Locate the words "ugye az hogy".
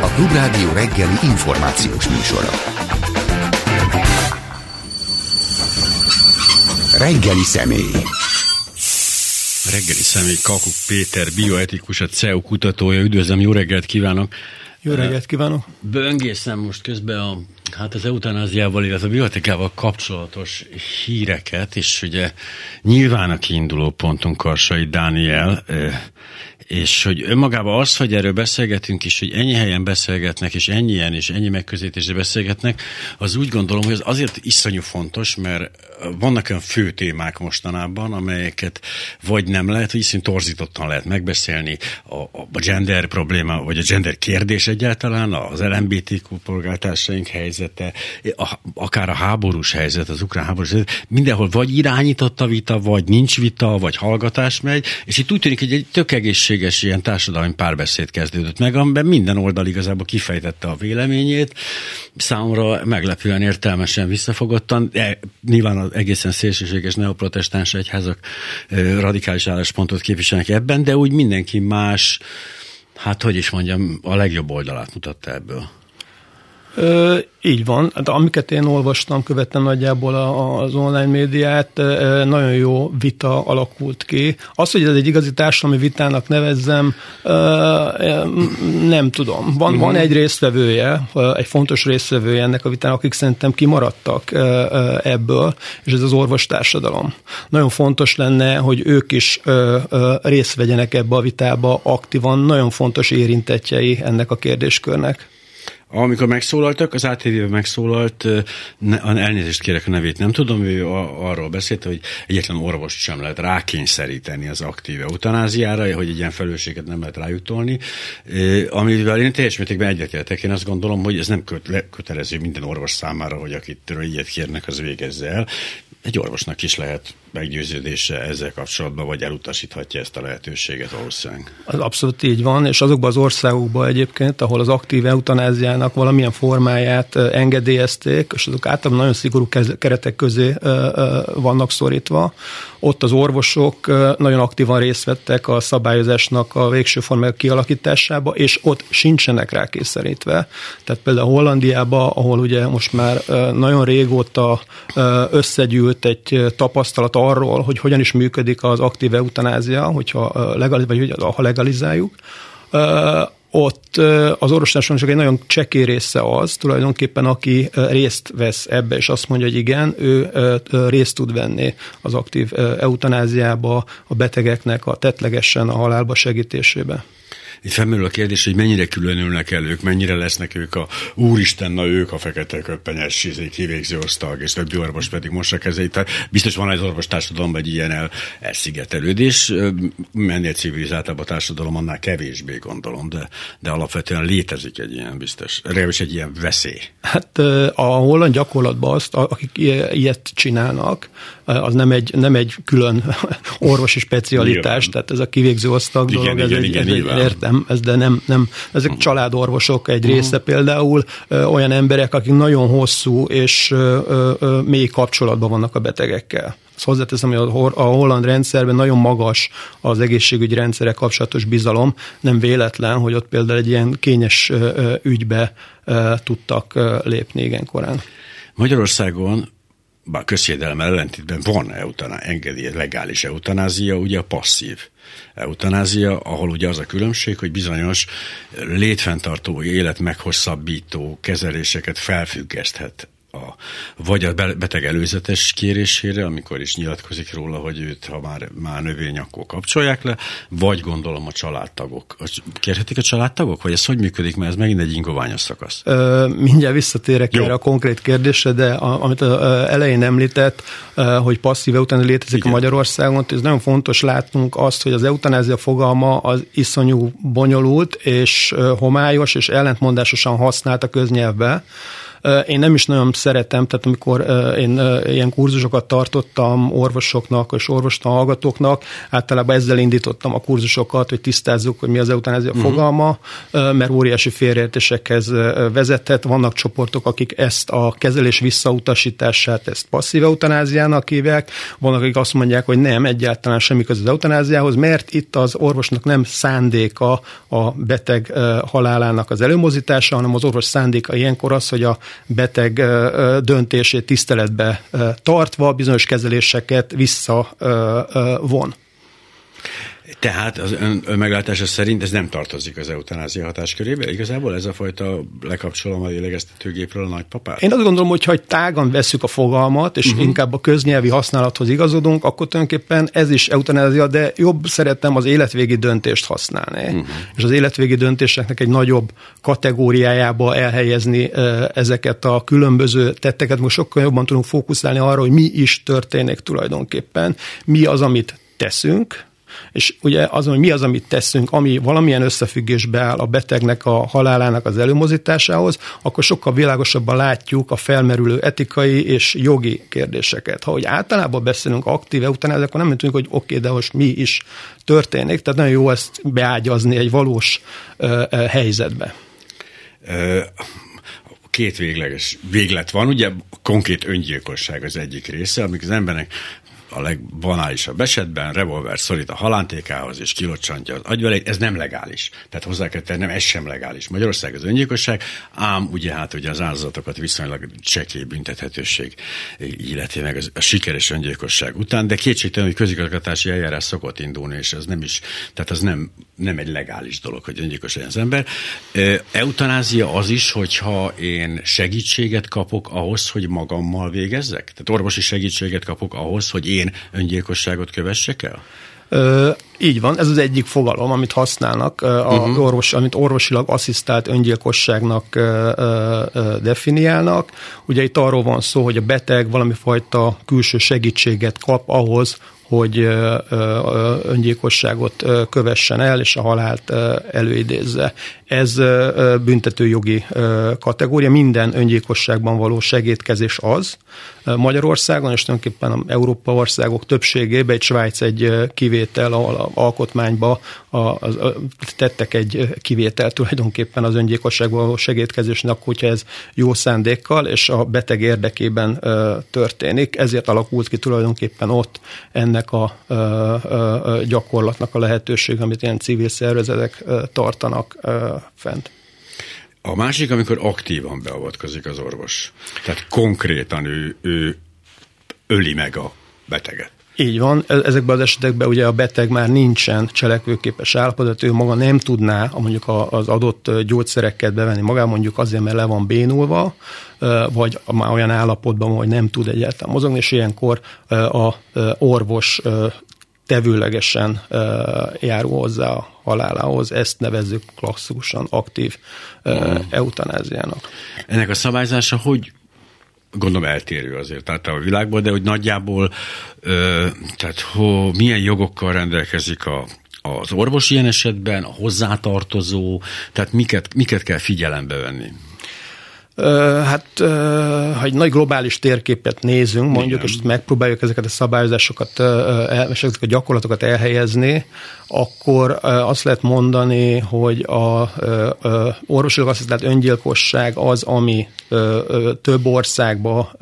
340.02-340.58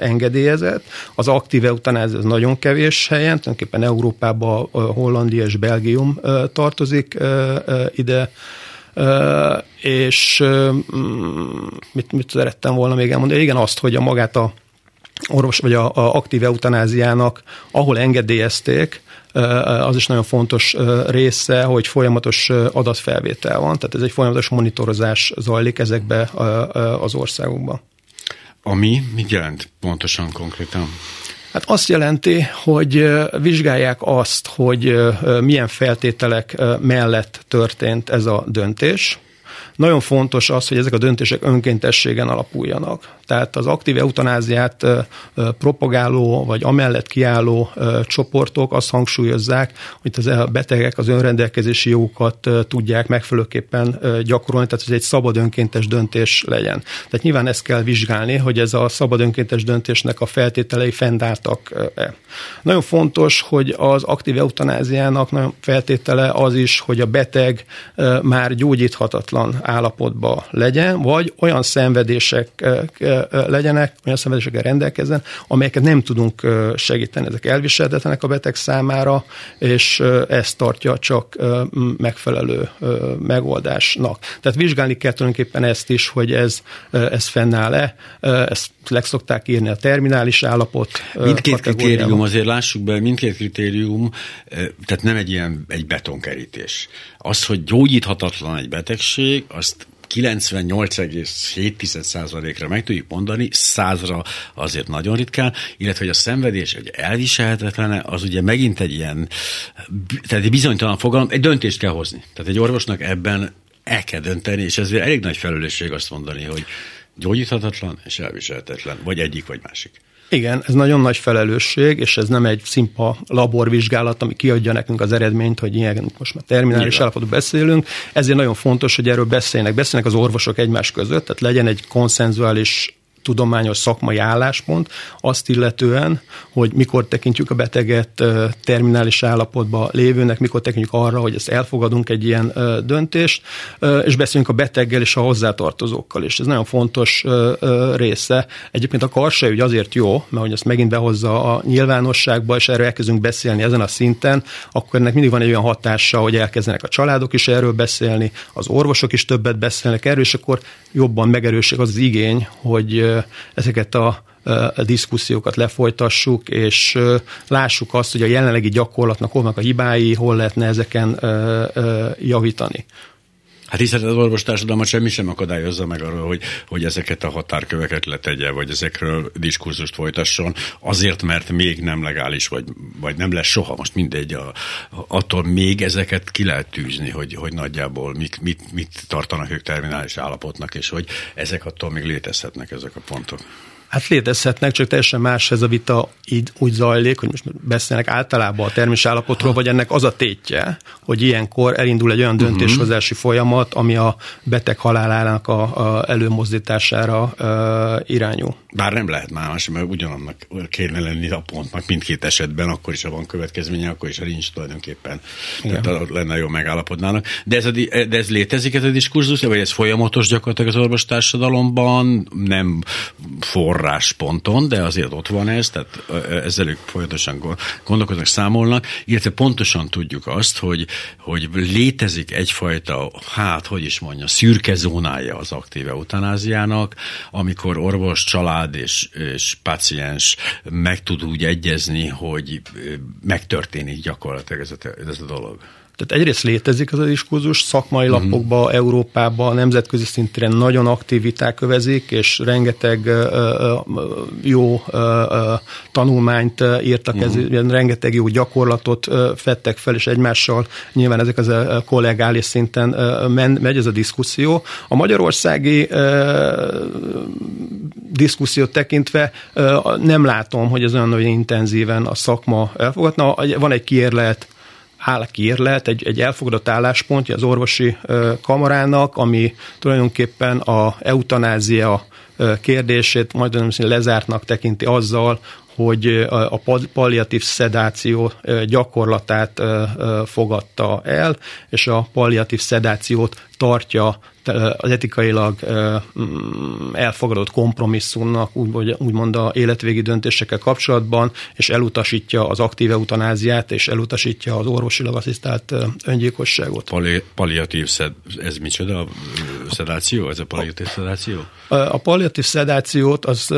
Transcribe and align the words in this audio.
engedélyezett. 0.00 0.84
Az 1.14 1.28
aktív 1.28 1.64
eutanázia 1.64 2.18
az 2.18 2.24
nagyon 2.24 2.58
kevés 2.58 3.08
helyen, 3.08 3.40
tulajdonképpen 3.40 3.82
Európában 3.82 4.68
Hollandia 4.72 5.44
és 5.44 5.56
Belgium 5.56 6.20
tartozik 6.52 7.18
ide 7.94 8.30
és 9.80 10.44
mit, 11.92 12.12
mit 12.12 12.30
szerettem 12.30 12.74
volna 12.74 12.94
még 12.94 13.10
elmondani? 13.10 13.40
Igen, 13.40 13.56
azt, 13.56 13.78
hogy 13.78 13.94
a 13.94 14.00
magát 14.00 14.36
a 14.36 14.52
orvos 15.28 15.58
vagy 15.58 15.72
a, 15.72 15.84
a 15.94 16.14
aktív 16.14 16.42
eutanáziának, 16.44 17.42
ahol 17.70 17.98
engedélyezték, 17.98 19.02
az 19.80 19.96
is 19.96 20.06
nagyon 20.06 20.22
fontos 20.22 20.76
része, 21.06 21.62
hogy 21.62 21.86
folyamatos 21.86 22.50
adatfelvétel 22.72 23.60
van, 23.60 23.78
tehát 23.78 23.94
ez 23.94 24.02
egy 24.02 24.12
folyamatos 24.12 24.48
monitorozás 24.48 25.32
zajlik 25.36 25.78
ezekbe 25.78 26.22
az 27.00 27.14
országokban. 27.14 27.80
Ami 28.62 29.02
mit 29.14 29.30
jelent 29.30 29.70
pontosan, 29.80 30.32
konkrétan? 30.32 30.88
Hát 31.52 31.64
azt 31.66 31.88
jelenti, 31.88 32.46
hogy 32.64 33.10
vizsgálják 33.40 33.98
azt, 34.00 34.46
hogy 34.46 34.96
milyen 35.40 35.68
feltételek 35.68 36.56
mellett 36.80 37.40
történt 37.48 38.10
ez 38.10 38.26
a 38.26 38.44
döntés. 38.46 39.18
Nagyon 39.80 40.00
fontos 40.00 40.50
az, 40.50 40.68
hogy 40.68 40.78
ezek 40.78 40.92
a 40.92 40.98
döntések 40.98 41.44
önkéntességen 41.44 42.28
alapuljanak. 42.28 43.08
Tehát 43.26 43.56
az 43.56 43.66
aktív 43.66 43.96
eutanáziát 43.96 44.86
propagáló 45.58 46.44
vagy 46.44 46.62
amellett 46.62 47.06
kiálló 47.06 47.70
csoportok 48.02 48.72
azt 48.72 48.90
hangsúlyozzák, 48.90 49.72
hogy 50.00 50.10
az 50.16 50.26
a 50.26 50.46
betegek 50.46 50.98
az 50.98 51.08
önrendelkezési 51.08 51.90
jogokat 51.90 52.48
tudják 52.68 53.06
megfelelőképpen 53.06 53.98
gyakorolni, 54.24 54.66
tehát 54.66 54.84
ez 54.86 54.92
egy 54.94 55.00
szabad 55.00 55.36
önkéntes 55.36 55.86
döntés 55.86 56.44
legyen. 56.46 56.82
Tehát 56.82 57.22
nyilván 57.22 57.46
ezt 57.46 57.62
kell 57.62 57.82
vizsgálni, 57.82 58.36
hogy 58.36 58.58
ez 58.58 58.74
a 58.74 58.88
szabad 58.88 59.20
önkéntes 59.20 59.64
döntésnek 59.64 60.20
a 60.20 60.26
feltételei 60.26 60.90
fennálltak-e. 60.90 62.14
Nagyon 62.62 62.82
fontos, 62.82 63.40
hogy 63.40 63.74
az 63.78 64.02
aktív 64.02 64.38
eutanáziának 64.38 65.30
nagyon 65.30 65.54
feltétele 65.60 66.30
az 66.30 66.54
is, 66.54 66.80
hogy 66.80 67.00
a 67.00 67.06
beteg 67.06 67.64
már 68.22 68.54
gyógyíthatatlan 68.54 69.60
állapotban 69.70 70.42
legyen, 70.50 71.02
vagy 71.02 71.32
olyan 71.38 71.62
szenvedések 71.62 72.48
legyenek, 73.30 73.94
olyan 74.04 74.18
szenvedésekkel 74.18 74.62
rendelkezzen, 74.62 75.22
amelyeket 75.48 75.82
nem 75.82 76.02
tudunk 76.02 76.46
segíteni. 76.76 77.26
Ezek 77.26 77.46
elviselhetetlenek 77.46 78.22
a 78.22 78.28
beteg 78.28 78.54
számára, 78.54 79.24
és 79.58 80.02
ezt 80.28 80.56
tartja 80.56 80.98
csak 80.98 81.36
megfelelő 81.96 82.68
megoldásnak. 83.18 84.18
Tehát 84.40 84.58
vizsgálni 84.58 84.96
kell 84.96 85.12
tulajdonképpen 85.12 85.64
ezt 85.64 85.90
is, 85.90 86.08
hogy 86.08 86.32
ez, 86.32 86.62
ez 86.90 87.26
fennáll-e, 87.26 87.94
ezt 88.20 88.70
leg 88.88 89.04
szokták 89.04 89.48
írni 89.48 89.68
a 89.68 89.76
terminális 89.76 90.42
állapot. 90.42 90.90
Mindkét 91.14 91.60
kritérium, 91.60 92.20
azért 92.20 92.46
lássuk 92.46 92.82
be, 92.82 93.00
mindkét 93.00 93.34
kritérium, 93.34 94.10
tehát 94.84 95.02
nem 95.02 95.16
egy 95.16 95.30
ilyen 95.30 95.64
egy 95.68 95.86
betonkerítés. 95.86 96.88
Az, 97.18 97.44
hogy 97.44 97.64
gyógyíthatatlan 97.64 98.56
egy 98.56 98.68
betegség, 98.68 99.44
azt 99.50 99.86
98,7%-ra 100.14 102.68
meg 102.68 102.84
tudjuk 102.84 103.06
mondani, 103.08 103.48
százra 103.50 104.22
azért 104.54 104.88
nagyon 104.88 105.16
ritkán, 105.16 105.52
illetve 105.76 105.98
hogy 105.98 106.08
a 106.08 106.14
szenvedés 106.14 106.74
egy 106.74 106.88
elviselhetetlene, 106.88 108.02
az 108.04 108.22
ugye 108.22 108.42
megint 108.42 108.80
egy 108.80 108.92
ilyen, 108.92 109.28
tehát 110.26 110.44
egy 110.44 110.50
bizonytalan 110.50 110.98
fogalom, 110.98 111.28
egy 111.30 111.40
döntést 111.40 111.78
kell 111.78 111.90
hozni. 111.90 112.24
Tehát 112.32 112.50
egy 112.50 112.58
orvosnak 112.58 113.00
ebben 113.00 113.54
el 113.84 114.04
kell 114.04 114.20
dönteni, 114.20 114.62
és 114.62 114.78
ezért 114.78 115.02
elég 115.02 115.20
nagy 115.20 115.36
felelősség 115.36 115.92
azt 115.92 116.10
mondani, 116.10 116.44
hogy 116.44 116.64
gyógyíthatatlan 117.16 117.98
és 118.04 118.18
elviselhetetlen, 118.18 118.98
vagy 119.04 119.18
egyik, 119.18 119.46
vagy 119.46 119.60
másik. 119.62 120.00
Igen, 120.32 120.62
ez 120.66 120.74
nagyon 120.74 121.00
nagy 121.00 121.16
felelősség, 121.16 121.98
és 121.98 122.16
ez 122.16 122.28
nem 122.28 122.46
egy 122.46 122.62
szimpa 122.64 123.16
laborvizsgálat, 123.26 124.22
ami 124.22 124.34
kiadja 124.34 124.72
nekünk 124.72 125.00
az 125.00 125.12
eredményt, 125.12 125.60
hogy 125.60 125.76
ilyen 125.76 126.12
most 126.18 126.34
már 126.34 126.44
terminális 126.46 127.00
állapotban 127.00 127.30
beszélünk. 127.30 127.86
Ezért 128.12 128.36
nagyon 128.36 128.54
fontos, 128.54 128.96
hogy 128.96 129.08
erről 129.08 129.24
beszélnek. 129.24 129.74
Beszélnek 129.74 130.12
az 130.12 130.18
orvosok 130.18 130.58
egymás 130.58 130.90
között, 130.90 131.24
tehát 131.24 131.40
legyen 131.40 131.66
egy 131.66 131.86
konszenzuális 131.88 132.99
tudományos 133.22 133.76
szakmai 133.76 134.16
álláspont 134.16 134.88
azt 135.20 135.48
illetően, 135.48 136.20
hogy 136.52 136.72
mikor 136.72 137.06
tekintjük 137.06 137.50
a 137.50 137.54
beteget 137.54 138.22
terminális 138.64 139.22
állapotba 139.22 139.88
lévőnek, 139.92 140.38
mikor 140.38 140.60
tekintjük 140.60 140.94
arra, 140.94 141.20
hogy 141.20 141.34
ezt 141.34 141.48
elfogadunk 141.48 142.08
egy 142.08 142.24
ilyen 142.24 142.52
döntést, 142.84 143.42
és 144.04 144.16
beszélünk 144.16 144.48
a 144.48 144.52
beteggel 144.52 145.00
és 145.00 145.16
a 145.16 145.20
hozzátartozókkal 145.20 146.24
is. 146.24 146.40
Ez 146.40 146.46
nagyon 146.46 146.64
fontos 146.64 147.24
része. 147.94 148.46
Egyébként 148.70 149.02
a 149.02 149.08
karsajügy 149.08 149.60
azért 149.60 149.94
jó, 149.94 150.24
mert 150.28 150.42
hogy 150.42 150.52
ezt 150.52 150.64
megint 150.64 150.88
behozza 150.88 151.54
a 151.54 151.62
nyilvánosságba, 151.66 152.56
és 152.56 152.68
erről 152.68 152.86
elkezdünk 152.86 153.20
beszélni 153.20 153.62
ezen 153.62 153.80
a 153.80 153.86
szinten, 153.86 154.42
akkor 154.70 155.00
ennek 155.00 155.12
mindig 155.12 155.30
van 155.30 155.40
egy 155.40 155.48
olyan 155.48 155.62
hatása, 155.62 156.18
hogy 156.18 156.36
elkezdenek 156.36 156.82
a 156.82 156.88
családok 156.88 157.32
is 157.32 157.48
erről 157.48 157.72
beszélni, 157.72 158.32
az 158.52 158.68
orvosok 158.68 159.12
is 159.12 159.24
többet 159.24 159.58
beszélnek 159.58 160.04
erről, 160.04 160.22
és 160.22 160.34
akkor 160.34 160.60
jobban 160.92 161.28
megerőség 161.28 161.80
az, 161.80 161.88
az 161.88 161.96
igény, 161.96 162.46
hogy 162.60 163.09
ezeket 163.54 163.94
a 163.94 164.22
a 164.76 164.82
diszkusziókat 164.82 165.56
lefolytassuk, 165.56 166.48
és 166.48 166.98
lássuk 167.48 167.94
azt, 167.94 168.12
hogy 168.12 168.22
a 168.22 168.26
jelenlegi 168.26 168.68
gyakorlatnak 168.68 169.32
hol 169.32 169.46
a 169.56 169.60
hibái, 169.60 170.14
hol 170.14 170.36
lehetne 170.36 170.66
ezeken 170.66 171.18
javítani. 172.18 172.84
Hát 173.70 173.80
hiszen 173.80 174.04
az 174.04 174.14
orvostársadalmat 174.14 174.86
semmi 174.86 175.08
sem 175.08 175.28
akadályozza 175.28 175.86
meg 175.86 176.02
arról, 176.02 176.26
hogy, 176.26 176.42
hogy 176.68 176.84
ezeket 176.84 177.24
a 177.24 177.30
határköveket 177.30 178.06
letegye, 178.06 178.50
vagy 178.50 178.70
ezekről 178.70 179.30
diskurzust 179.34 179.94
folytasson, 179.94 180.54
azért, 180.80 181.22
mert 181.22 181.50
még 181.50 181.80
nem 181.80 182.02
legális, 182.02 182.48
vagy, 182.48 182.64
vagy 183.00 183.16
nem 183.16 183.32
lesz 183.32 183.46
soha, 183.46 183.76
most 183.76 183.94
mindegy, 183.94 184.34
a, 184.34 184.52
attól 185.08 185.42
még 185.44 185.82
ezeket 185.82 186.30
ki 186.30 186.44
lehet 186.44 186.70
tűzni, 186.70 187.10
hogy, 187.10 187.34
hogy 187.34 187.52
nagyjából 187.52 188.14
mit, 188.14 188.40
mit, 188.40 188.72
mit 188.72 189.04
tartanak 189.08 189.50
ők 189.50 189.62
terminális 189.62 190.16
állapotnak, 190.16 190.74
és 190.74 190.88
hogy 190.88 191.06
ezek 191.34 191.64
attól 191.64 191.90
még 191.90 192.04
létezhetnek 192.04 192.70
ezek 192.70 192.96
a 192.96 193.00
pontok. 193.00 193.40
Hát 193.90 194.08
létezhetnek, 194.08 194.72
csak 194.72 194.86
teljesen 194.86 195.20
más 195.20 195.50
ez 195.50 195.62
a 195.62 195.68
vita 195.68 196.08
így 196.24 196.50
úgy 196.58 196.72
zajlik, 196.72 197.20
hogy 197.20 197.30
most 197.30 197.44
beszélnek 197.60 198.08
általában 198.08 198.66
a 198.66 198.70
termés 198.70 199.06
állapotról, 199.06 199.52
vagy 199.52 199.68
ennek 199.68 199.90
az 199.90 200.04
a 200.04 200.16
tétje, 200.16 200.76
hogy 201.02 201.22
ilyenkor 201.22 201.78
elindul 201.78 202.12
egy 202.12 202.18
olyan 202.18 202.34
mhm. 202.34 202.44
döntéshozási 202.44 203.14
folyamat, 203.14 203.74
ami 203.74 203.96
a 203.96 204.16
beteg 204.42 204.78
halálának 204.78 205.48
a, 205.48 205.96
a 205.96 206.04
előmozdítására 206.08 207.22
a, 207.22 208.02
irányul. 208.06 208.54
Bár 208.72 208.92
nem 208.92 209.08
lehet 209.08 209.30
más, 209.30 209.68
mert 209.68 209.86
ugyanannak 209.88 210.36
kéne 210.68 211.00
lenni 211.00 211.30
a 211.30 211.42
pontnak 211.46 211.86
mindkét 211.86 212.24
esetben, 212.24 212.68
akkor 212.68 212.92
is, 212.92 213.02
ha 213.02 213.10
van 213.10 213.26
következménye, 213.26 213.88
akkor 213.88 214.08
is, 214.08 214.18
ha 214.18 214.24
nincs 214.24 214.52
tulajdonképpen. 214.52 215.20
Igen. 215.62 215.82
Tehát 215.82 216.08
lenne 216.08 216.36
jó 216.36 216.48
megállapodnának. 216.48 217.26
De 217.44 217.56
ez, 217.56 217.64
a, 217.64 217.70
de 217.70 218.16
ez 218.16 218.30
létezik 218.30 218.74
ez 218.74 218.84
a 218.84 218.90
diskurzus, 218.90 219.40
vagy 219.42 219.58
ez 219.58 219.70
folyamatos 219.70 220.28
gyakorlatilag 220.28 220.74
az 220.74 220.80
orvostársadalomban, 220.80 222.28
nem 222.44 222.82
for 223.40 223.79
forrásponton, 223.80 224.68
de 224.68 224.82
azért 224.82 225.12
ott 225.12 225.28
van 225.28 225.48
ez, 225.48 225.70
tehát 225.70 226.02
ezzel 226.44 226.68
ők 226.68 226.78
folyamatosan 226.84 227.56
gondolkoznak, 227.84 228.26
számolnak, 228.26 228.86
illetve 229.04 229.30
pontosan 229.30 229.88
tudjuk 229.88 230.26
azt, 230.26 230.58
hogy, 230.58 230.86
hogy 231.18 231.48
létezik 231.52 232.32
egyfajta, 232.32 233.10
hát, 233.34 233.66
hogy 233.66 233.84
is 233.84 233.98
mondja, 233.98 234.26
szürke 234.26 234.74
zónája 234.74 235.36
az 235.36 235.52
aktív 235.52 235.88
eutanáziának, 235.88 236.94
amikor 237.30 237.78
orvos, 237.78 238.24
család 238.24 238.74
és, 238.74 239.08
és 239.12 239.56
paciens 239.62 240.36
meg 240.64 241.02
tud 241.02 241.24
úgy 241.24 241.44
egyezni, 241.44 242.08
hogy 242.08 242.60
megtörténik 243.22 244.02
gyakorlatilag 244.02 244.62
ez 244.62 244.70
a, 244.70 244.88
ez 245.08 245.20
a 245.20 245.24
dolog. 245.24 245.58
Tehát 246.06 246.22
egyrészt 246.22 246.42
létezik 246.42 246.92
az 246.92 246.98
a 246.98 247.04
diskurzus, 247.04 247.60
szakmai 247.60 248.08
uh-huh. 248.08 248.22
lapokba, 248.22 248.72
Európában, 248.72 249.54
nemzetközi 249.54 250.04
szinten 250.04 250.56
nagyon 250.56 250.86
aktív 250.86 251.22
viták 251.22 251.60
övezik, 251.60 252.10
és 252.10 252.38
rengeteg 252.38 253.10
jó 254.42 254.82
tanulmányt 255.92 256.64
írtak, 256.82 257.14
uh-huh. 257.14 257.52
ez, 257.52 257.68
rengeteg 257.70 258.14
jó 258.14 258.28
gyakorlatot 258.28 259.08
fettek 259.36 259.76
fel, 259.76 259.94
és 259.94 260.06
egymással 260.06 260.66
nyilván 260.92 261.20
ezek 261.20 261.38
az 261.38 261.48
a 261.48 261.82
kollégális 261.86 262.44
szinten 262.44 262.88
men, 263.30 263.50
megy 263.50 263.76
ez 263.76 263.86
a 263.86 263.90
diszkuszió. 263.90 264.62
A 264.88 264.94
magyarországi 264.94 265.88
diszkusziót 268.12 268.72
tekintve 268.72 269.32
nem 270.02 270.24
látom, 270.24 270.68
hogy 270.68 270.82
ez 270.82 270.94
olyan 270.94 271.08
nagyon 271.08 271.26
intenzíven 271.26 272.06
a 272.06 272.14
szakma 272.14 272.72
elfogadna. 272.76 273.34
Van 273.58 273.72
egy 273.72 273.84
kiérlet, 273.84 274.46
áll 275.00 275.26
kiérlet, 275.30 275.88
egy, 275.88 276.02
egy 276.06 276.20
elfogadott 276.20 276.68
álláspontja 276.68 277.34
az 277.34 277.42
orvosi 277.42 277.96
kamarának, 278.42 279.16
ami 279.16 279.54
tulajdonképpen 279.78 280.58
a 280.58 280.96
eutanázia 280.98 282.06
kérdését 282.60 283.32
majd 283.32 283.78
lezártnak 283.78 284.44
tekinti 284.44 284.84
azzal, 284.84 285.40
hogy 285.74 286.26
a 286.28 286.60
palliatív 286.92 287.42
szedáció 287.42 288.32
gyakorlatát 288.66 289.62
fogadta 290.24 291.00
el, 291.04 291.36
és 291.68 291.86
a 291.86 292.08
palliatív 292.12 292.60
szedációt 292.60 293.42
tartja 293.56 294.18
az 294.76 294.90
etikailag 294.90 295.54
mm, 296.20 296.94
elfogadott 296.94 297.50
kompromisszumnak, 297.50 298.56
úgy, 298.56 298.94
úgymond 298.98 299.36
a 299.36 299.50
életvégi 299.54 300.00
döntésekkel 300.00 300.58
kapcsolatban, 300.58 301.30
és 301.54 301.70
elutasítja 301.70 302.48
az 302.48 302.60
aktív 302.60 302.90
eutanáziát, 302.90 303.72
és 303.72 303.88
elutasítja 303.88 304.56
az 304.56 304.66
orvosilag 304.66 305.16
asszisztált 305.16 305.74
öngyilkosságot. 306.04 306.88
Pali, 306.88 307.22
palliatív 307.34 307.86
szed, 307.86 308.12
ez 308.38 308.56
micsoda? 308.56 309.06
Szedáció? 309.70 310.28
Ez 310.28 310.38
a 310.38 310.44
palliatív 310.44 310.86
szedáció? 310.86 311.38
A 311.68 311.98
palliatív 311.98 312.44
szedációt 312.44 313.26
az 313.26 313.50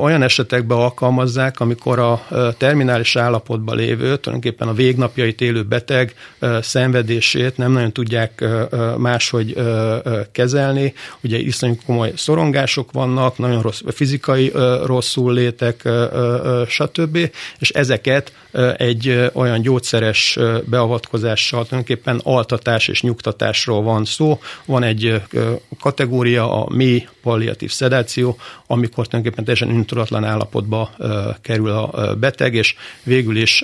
olyan 0.00 0.22
esetekben 0.22 0.78
alkalmazzák, 0.78 1.60
amikor 1.60 1.98
a 1.98 2.26
terminális 2.58 3.16
állapotban 3.16 3.76
lévő, 3.76 4.16
tulajdonképpen 4.16 4.68
a 4.68 4.72
végnapjait 4.72 5.40
élő 5.40 5.62
beteg 5.62 6.14
szenvedését 6.60 7.56
nem 7.56 7.72
nagyon 7.72 7.92
tudják 7.92 8.44
máshogy 8.96 9.54
kezelni. 10.32 10.94
Ugye 11.22 11.38
iszonyú 11.38 11.76
komoly 11.86 12.12
szorongások 12.16 12.92
vannak, 12.92 13.38
nagyon 13.38 13.62
rossz 13.62 13.80
fizikai 13.86 14.52
rosszul 14.84 15.32
létek, 15.32 15.88
stb. 16.66 17.30
És 17.58 17.70
ezeket 17.70 18.32
egy 18.76 19.30
olyan 19.32 19.60
gyógyszeres 19.60 20.38
beavatkozással 20.64 21.64
tulajdonképpen 21.64 22.20
altatás 22.24 22.88
és 22.88 23.02
nyugtatásról 23.02 23.82
van 23.82 24.04
szó. 24.04 24.40
Van 24.64 24.82
egy 24.82 25.22
kategória 25.80 26.62
a 26.62 26.74
mély 26.74 27.08
palliatív 27.22 27.70
szedáció, 27.70 28.38
amikor 28.66 29.06
tulajdonképpen 29.06 29.44
teljesen 29.44 29.70
intudatlan 29.70 30.24
állapotba 30.24 30.90
kerül 31.42 31.70
a 31.70 32.14
beteg, 32.14 32.54
és 32.54 32.74
végül 33.02 33.36
is 33.36 33.62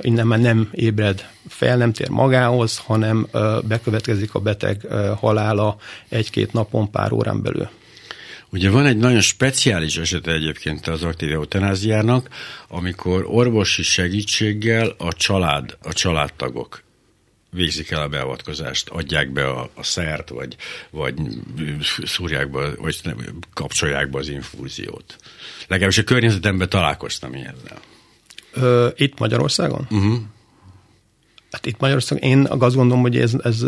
innen 0.00 0.26
már 0.26 0.38
nem 0.38 0.68
ébred 0.72 1.28
fel, 1.48 1.76
nem 1.76 1.92
tér 1.92 2.08
magához, 2.08 2.78
hanem 2.78 3.26
bekövetkezik 3.68 4.34
a 4.34 4.38
beteg 4.38 4.86
halála 5.16 5.76
egy-két 6.08 6.52
napon, 6.52 6.90
pár 6.90 7.12
órán 7.12 7.42
belül. 7.42 7.68
Ugye 8.52 8.70
van 8.70 8.86
egy 8.86 8.96
nagyon 8.96 9.20
speciális 9.20 9.96
esete 9.96 10.32
egyébként 10.32 10.86
az 10.86 11.02
aktív 11.02 11.32
eutanáziának, 11.32 12.28
amikor 12.68 13.24
orvosi 13.28 13.82
segítséggel 13.82 14.94
a 14.98 15.12
család, 15.12 15.76
a 15.82 15.92
családtagok 15.92 16.82
végzik 17.50 17.90
el 17.90 18.02
a 18.02 18.08
beavatkozást, 18.08 18.88
adják 18.88 19.30
be 19.30 19.48
a, 19.48 19.70
a 19.74 19.82
szert, 19.82 20.28
vagy, 20.28 20.56
vagy 20.90 21.14
szúrják 22.04 22.50
be, 22.50 22.74
vagy 22.76 23.00
kapcsolják 23.54 24.10
be 24.10 24.18
az 24.18 24.28
infúziót. 24.28 25.16
Legalábbis 25.68 25.98
a 25.98 26.04
környezetemben 26.04 26.68
találkoztam 26.68 27.34
ilyennel. 27.34 27.80
Ö, 28.52 28.88
itt 28.96 29.18
Magyarországon? 29.18 29.86
Uh-huh. 29.90 30.18
Hát 31.50 31.66
itt 31.66 31.80
Magyarországon 31.80 32.28
én 32.28 32.46
azt 32.46 32.74
gondolom, 32.74 33.02
hogy 33.02 33.16
ez, 33.16 33.34
ez 33.42 33.60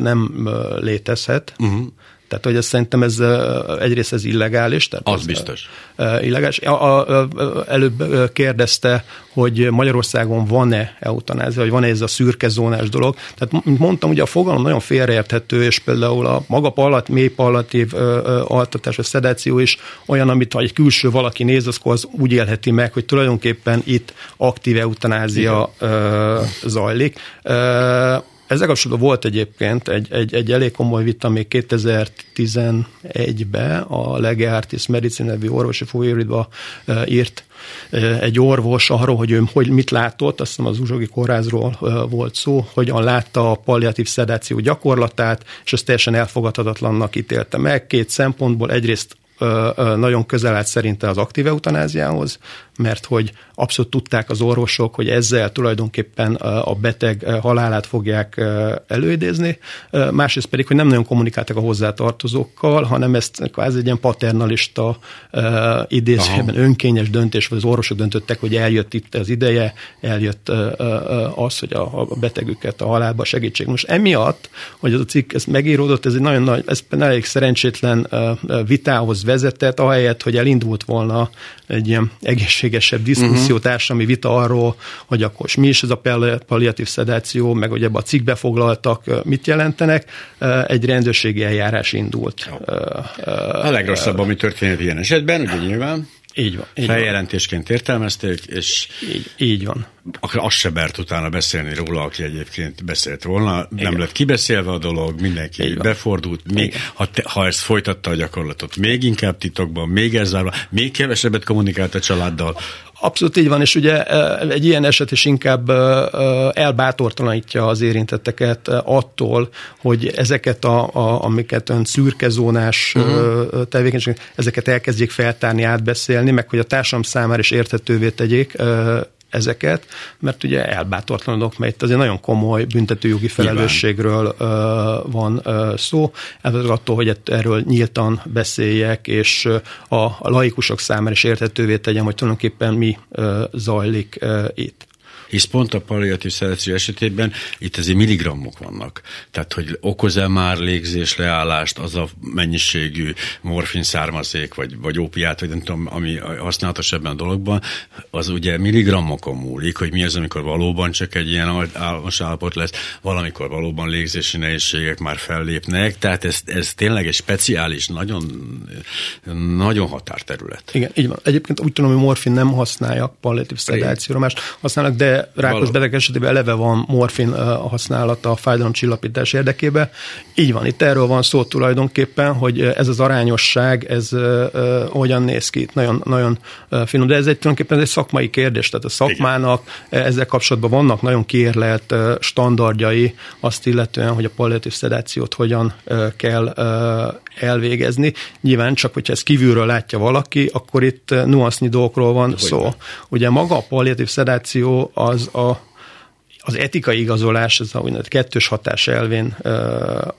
nem 0.00 0.48
létezhet. 0.80 1.54
Uh-huh. 1.58 1.86
Tehát, 2.32 2.46
hogy 2.46 2.56
ez 2.56 2.66
szerintem 2.66 3.02
ez 3.02 3.22
egyrészt 3.80 4.12
ez 4.12 4.24
illegális. 4.24 4.88
Tehát 4.88 5.08
az 5.08 5.20
ez, 5.20 5.26
biztos. 5.26 5.70
Illegális. 6.22 6.58
A, 6.58 7.08
a, 7.08 7.28
előbb 7.68 8.30
kérdezte, 8.32 9.04
hogy 9.32 9.70
Magyarországon 9.70 10.44
van-e 10.44 10.96
eutanázia, 11.00 11.60
vagy 11.60 11.70
van-e 11.70 11.86
ez 11.86 12.00
a 12.00 12.06
szürke 12.06 12.48
zónás 12.48 12.88
dolog. 12.88 13.16
Tehát, 13.34 13.64
mint 13.64 13.78
mondtam, 13.78 14.10
ugye 14.10 14.22
a 14.22 14.26
fogalom 14.26 14.62
nagyon 14.62 14.80
félreérthető, 14.80 15.62
és 15.62 15.78
például 15.78 16.26
a 16.26 16.42
maga 16.46 16.70
pallat, 16.70 17.08
mély 17.08 17.28
pallatív 17.28 17.94
altatás, 18.44 18.96
vagy 18.96 19.04
szedáció 19.04 19.58
is 19.58 19.78
olyan, 20.06 20.28
amit 20.28 20.52
ha 20.52 20.60
egy 20.60 20.72
külső 20.72 21.10
valaki 21.10 21.44
néz, 21.44 21.66
akkor 21.66 21.92
az 21.92 22.08
úgy 22.10 22.32
élheti 22.32 22.70
meg, 22.70 22.92
hogy 22.92 23.04
tulajdonképpen 23.04 23.82
itt 23.84 24.14
aktív 24.36 24.78
eutanázia 24.78 25.72
Igen. 25.80 26.38
zajlik. 26.66 27.18
Ezzel 28.52 28.66
kapcsolatban 28.66 29.08
volt 29.08 29.24
egyébként 29.24 29.88
egy, 29.88 30.06
egy, 30.10 30.34
egy 30.34 30.52
elég 30.52 30.72
komoly 30.72 31.04
vita 31.04 31.28
még 31.28 31.46
2011-ben 31.50 33.80
a 33.80 34.18
Lege 34.18 34.56
Artis 34.56 34.86
Medicine 34.86 35.28
nevű 35.28 35.48
orvosi 35.48 35.84
folyóiratba 35.84 36.48
írt 37.06 37.44
egy 38.20 38.40
orvos 38.40 38.90
arról, 38.90 39.16
hogy 39.16 39.30
ő 39.30 39.42
hogy 39.52 39.68
mit 39.68 39.90
látott, 39.90 40.40
azt 40.40 40.50
hiszem 40.50 40.66
az 40.66 40.78
Uzsogi 40.78 41.06
kórházról 41.06 41.78
volt 42.10 42.34
szó, 42.34 42.66
hogyan 42.72 43.02
látta 43.02 43.50
a 43.50 43.54
palliatív 43.54 44.06
szedáció 44.06 44.58
gyakorlatát, 44.58 45.44
és 45.64 45.72
ezt 45.72 45.84
teljesen 45.84 46.14
elfogadhatatlannak 46.14 47.16
ítélte 47.16 47.58
meg. 47.58 47.86
Két 47.86 48.10
szempontból. 48.10 48.70
Egyrészt 48.70 49.16
nagyon 49.96 50.26
közel 50.26 50.54
állt 50.54 50.66
szerinte 50.66 51.08
az 51.08 51.18
aktív 51.18 51.46
eutanáziához, 51.46 52.38
mert 52.82 53.04
hogy 53.04 53.32
abszolút 53.54 53.90
tudták 53.90 54.30
az 54.30 54.40
orvosok, 54.40 54.94
hogy 54.94 55.08
ezzel 55.08 55.52
tulajdonképpen 55.52 56.34
a 56.34 56.74
beteg 56.74 57.24
halálát 57.40 57.86
fogják 57.86 58.40
előidézni, 58.86 59.58
másrészt 60.10 60.46
pedig, 60.46 60.66
hogy 60.66 60.76
nem 60.76 60.86
nagyon 60.86 61.04
kommunikáltak 61.04 61.56
a 61.56 61.60
hozzátartozókkal, 61.60 62.82
hanem 62.82 63.14
ezt 63.14 63.50
kvázi 63.52 63.78
egy 63.78 63.84
ilyen 63.84 64.00
paternalista 64.00 64.98
idézőben 65.88 66.58
önkényes 66.58 67.10
döntés, 67.10 67.46
vagy 67.46 67.58
az 67.58 67.64
orvosok 67.64 67.96
döntöttek, 67.96 68.40
hogy 68.40 68.56
eljött 68.56 68.94
itt 68.94 69.14
az 69.14 69.28
ideje, 69.28 69.74
eljött 70.00 70.48
az, 71.34 71.58
hogy 71.58 71.72
a 71.72 72.06
betegüket 72.20 72.80
a 72.80 72.86
halálba 72.86 73.24
segítség. 73.24 73.66
Most 73.66 73.88
emiatt, 73.88 74.50
hogy 74.78 74.94
az 74.94 75.00
a 75.00 75.04
cikk 75.04 75.32
ez 75.32 75.44
megíródott, 75.44 76.06
ez 76.06 76.14
egy 76.14 76.20
nagyon 76.20 76.42
nagy, 76.42 76.64
ez 76.66 76.82
elég 76.90 77.24
szerencsétlen 77.24 78.08
vitához 78.66 79.24
vezetett, 79.24 79.80
ahelyett, 79.80 80.22
hogy 80.22 80.36
elindult 80.36 80.84
volna 80.84 81.30
egy 81.66 81.88
ilyen 81.88 82.10
egészségesebb 82.72 83.02
diszkuszió, 83.02 83.54
uh-huh. 83.54 83.70
társadalmi 83.70 84.06
vita 84.06 84.34
arról, 84.34 84.76
hogy 85.06 85.22
akkor 85.22 85.46
mi 85.56 85.68
is 85.68 85.82
ez 85.82 85.90
a 85.90 86.00
palliatív 86.46 86.88
szedáció, 86.88 87.52
meg 87.52 87.70
hogy 87.70 87.84
ebbe 87.84 87.98
a 87.98 88.02
cikkbe 88.02 88.34
foglaltak 88.34 89.24
mit 89.24 89.46
jelentenek, 89.46 90.04
egy 90.66 90.84
rendőrségi 90.84 91.44
eljárás 91.44 91.92
indult. 91.92 92.50
A 93.52 93.70
legrosszabb, 93.70 94.18
ami 94.18 94.34
történt 94.36 94.80
ilyen 94.80 94.98
esetben, 94.98 95.40
ugye 95.40 95.56
nyilván. 95.56 96.08
Így 96.34 96.56
van. 96.56 96.66
Így 96.74 96.84
Feljelentésként 96.84 97.68
van. 97.68 97.76
értelmezték, 97.76 98.44
és 98.44 98.88
így, 99.14 99.30
így 99.36 99.64
van. 99.64 99.86
Akkor 100.20 100.40
azt 100.44 100.56
se 100.56 100.70
bert 100.70 100.98
utána 100.98 101.28
beszélni 101.28 101.74
róla, 101.74 102.02
aki 102.02 102.22
egyébként 102.22 102.84
beszélt 102.84 103.22
volna. 103.22 103.68
Igen. 103.72 103.90
Nem 103.90 104.00
lett 104.00 104.12
kibeszélve 104.12 104.70
a 104.70 104.78
dolog, 104.78 105.20
mindenki 105.20 105.62
így 105.62 105.76
befordult. 105.76 106.52
Még, 106.52 106.74
ha, 106.94 107.10
te, 107.10 107.22
ha 107.26 107.46
ezt 107.46 107.60
folytatta 107.60 108.10
a 108.10 108.14
gyakorlatot, 108.14 108.76
még 108.76 109.02
inkább 109.02 109.38
titokban, 109.38 109.88
még 109.88 110.16
ezzel, 110.16 110.54
még 110.70 110.90
kevesebbet 110.90 111.44
kommunikált 111.44 111.94
a 111.94 112.00
családdal, 112.00 112.60
Abszolút 113.04 113.36
így 113.36 113.48
van, 113.48 113.60
és 113.60 113.74
ugye 113.74 114.02
egy 114.50 114.64
ilyen 114.64 114.84
eset 114.84 115.10
is 115.10 115.24
inkább 115.24 115.70
elbátortalanítja 116.54 117.66
az 117.66 117.80
érintetteket 117.80 118.68
attól, 118.68 119.48
hogy 119.80 120.12
ezeket, 120.16 120.64
a, 120.64 120.88
a, 120.92 121.24
amiket 121.24 121.68
ön 121.68 121.84
szürkezónás 121.84 122.94
uh-huh. 122.96 123.64
tevékenység, 123.68 124.16
ezeket 124.34 124.68
elkezdjék 124.68 125.10
feltárni, 125.10 125.62
átbeszélni, 125.62 126.30
meg 126.30 126.48
hogy 126.48 126.58
a 126.58 126.64
társam 126.64 127.02
számára 127.02 127.40
is 127.40 127.50
érthetővé 127.50 128.10
tegyék 128.10 128.56
ezeket, 129.32 129.86
mert 130.18 130.44
ugye 130.44 130.64
elbátortlanodok, 130.64 131.58
mert 131.58 131.74
itt 131.74 131.82
azért 131.82 131.98
nagyon 131.98 132.20
komoly 132.20 132.64
büntetőjogi 132.64 133.28
felelősségről 133.28 134.34
Nyilván. 134.38 135.02
van 135.10 135.42
szó, 135.76 136.12
attól, 136.42 136.96
hogy 136.96 137.18
erről 137.24 137.62
nyíltan 137.66 138.20
beszéljek, 138.24 139.06
és 139.06 139.48
a 139.88 140.30
laikusok 140.30 140.80
számára 140.80 141.10
is 141.10 141.24
érthetővé 141.24 141.76
tegyem, 141.78 142.04
hogy 142.04 142.14
tulajdonképpen 142.14 142.74
mi 142.74 142.98
zajlik 143.52 144.18
itt 144.54 144.90
hisz 145.32 145.44
pont 145.44 145.74
a 145.74 145.80
palliatív 145.80 146.30
szedáció 146.32 146.74
esetében 146.74 147.32
itt 147.58 147.76
azért 147.76 147.96
milligrammok 147.96 148.58
vannak. 148.58 149.00
Tehát, 149.30 149.52
hogy 149.52 149.78
okoz-e 149.80 150.28
már 150.28 150.58
légzés 150.58 151.16
leállást 151.16 151.78
az 151.78 151.94
a 151.94 152.08
mennyiségű 152.20 153.12
morfin 153.40 153.82
származék, 153.82 154.54
vagy, 154.54 154.78
vagy 154.78 154.98
ópiát, 154.98 155.40
vagy 155.40 155.48
nem 155.48 155.58
tudom, 155.58 155.88
ami 155.90 156.16
használatos 156.16 156.92
ebben 156.92 157.12
a 157.12 157.14
dologban, 157.14 157.60
az 158.10 158.28
ugye 158.28 158.58
milligrammokon 158.58 159.36
múlik, 159.36 159.76
hogy 159.76 159.92
mi 159.92 160.04
az, 160.04 160.16
amikor 160.16 160.42
valóban 160.42 160.90
csak 160.90 161.14
egy 161.14 161.30
ilyen 161.30 161.68
álmos 161.72 162.20
állapot 162.20 162.54
lesz, 162.54 162.72
valamikor 163.00 163.48
valóban 163.48 163.88
légzési 163.88 164.36
nehézségek 164.36 164.98
már 164.98 165.16
fellépnek, 165.16 165.98
tehát 165.98 166.24
ez, 166.24 166.40
ez 166.44 166.74
tényleg 166.74 167.06
egy 167.06 167.14
speciális, 167.14 167.88
nagyon, 167.88 168.22
nagyon 169.56 169.88
határterület. 169.88 170.70
Igen, 170.72 170.90
így 170.94 171.08
van. 171.08 171.18
Egyébként 171.24 171.60
úgy 171.60 171.72
tudom, 171.72 171.92
hogy 171.92 172.00
morfin 172.00 172.32
nem 172.32 172.52
használják 172.52 173.10
palliatív 173.20 173.58
szedációra, 173.58 174.18
más 174.20 174.34
használnak, 174.60 174.96
de 174.96 175.21
rákos 175.34 175.58
Való. 175.58 175.70
beteg 175.70 175.94
esetében 175.94 176.28
eleve 176.28 176.52
van 176.52 176.84
morfin 176.88 177.34
használata 177.68 178.30
a 178.30 178.36
fájdalomcsillapítás 178.36 179.32
érdekében. 179.32 179.90
Így 180.34 180.52
van, 180.52 180.66
itt 180.66 180.82
erről 180.82 181.06
van 181.06 181.22
szó 181.22 181.44
tulajdonképpen, 181.44 182.34
hogy 182.34 182.60
ez 182.60 182.88
az 182.88 183.00
arányosság, 183.00 183.84
ez 183.84 184.10
hogyan 184.88 185.22
néz 185.22 185.50
ki, 185.50 185.68
nagyon, 185.72 186.02
nagyon 186.04 186.38
finom, 186.86 187.06
de 187.06 187.14
ez 187.14 187.26
egy 187.26 187.38
tulajdonképpen 187.38 187.76
ez 187.76 187.84
egy 187.84 187.90
szakmai 187.90 188.30
kérdés, 188.30 188.68
tehát 188.68 188.84
a 188.84 188.88
szakmának 188.88 189.62
Igen. 189.90 190.04
ezzel 190.04 190.26
kapcsolatban 190.26 190.70
vannak 190.70 191.02
nagyon 191.02 191.26
kiérlelt 191.26 191.94
standardjai 192.20 193.14
azt 193.40 193.66
illetően, 193.66 194.14
hogy 194.14 194.24
a 194.24 194.30
palliatív 194.36 194.72
szedációt 194.72 195.34
hogyan 195.34 195.74
kell 196.16 196.54
elvégezni. 197.40 198.12
Nyilván 198.40 198.74
csak, 198.74 198.92
hogyha 198.92 199.12
ezt 199.12 199.22
kívülről 199.22 199.66
látja 199.66 199.98
valaki, 199.98 200.50
akkor 200.52 200.82
itt 200.82 201.14
nuansznyi 201.26 201.68
dolgokról 201.68 202.12
van 202.12 202.30
Hogy 202.30 202.38
szó. 202.38 202.62
Ne. 202.62 202.70
Ugye 203.08 203.30
maga 203.30 203.56
a 203.56 203.64
palliatív 203.68 204.08
szedáció 204.08 204.90
az 205.12 205.34
a 205.34 205.70
az 206.44 206.58
etikai 206.58 207.00
igazolás, 207.00 207.60
ez 207.60 207.68
a 207.72 207.78
úgynevezett 207.78 208.08
kettős 208.08 208.46
hatás 208.46 208.88
elvén 208.88 209.36
e, 209.42 209.50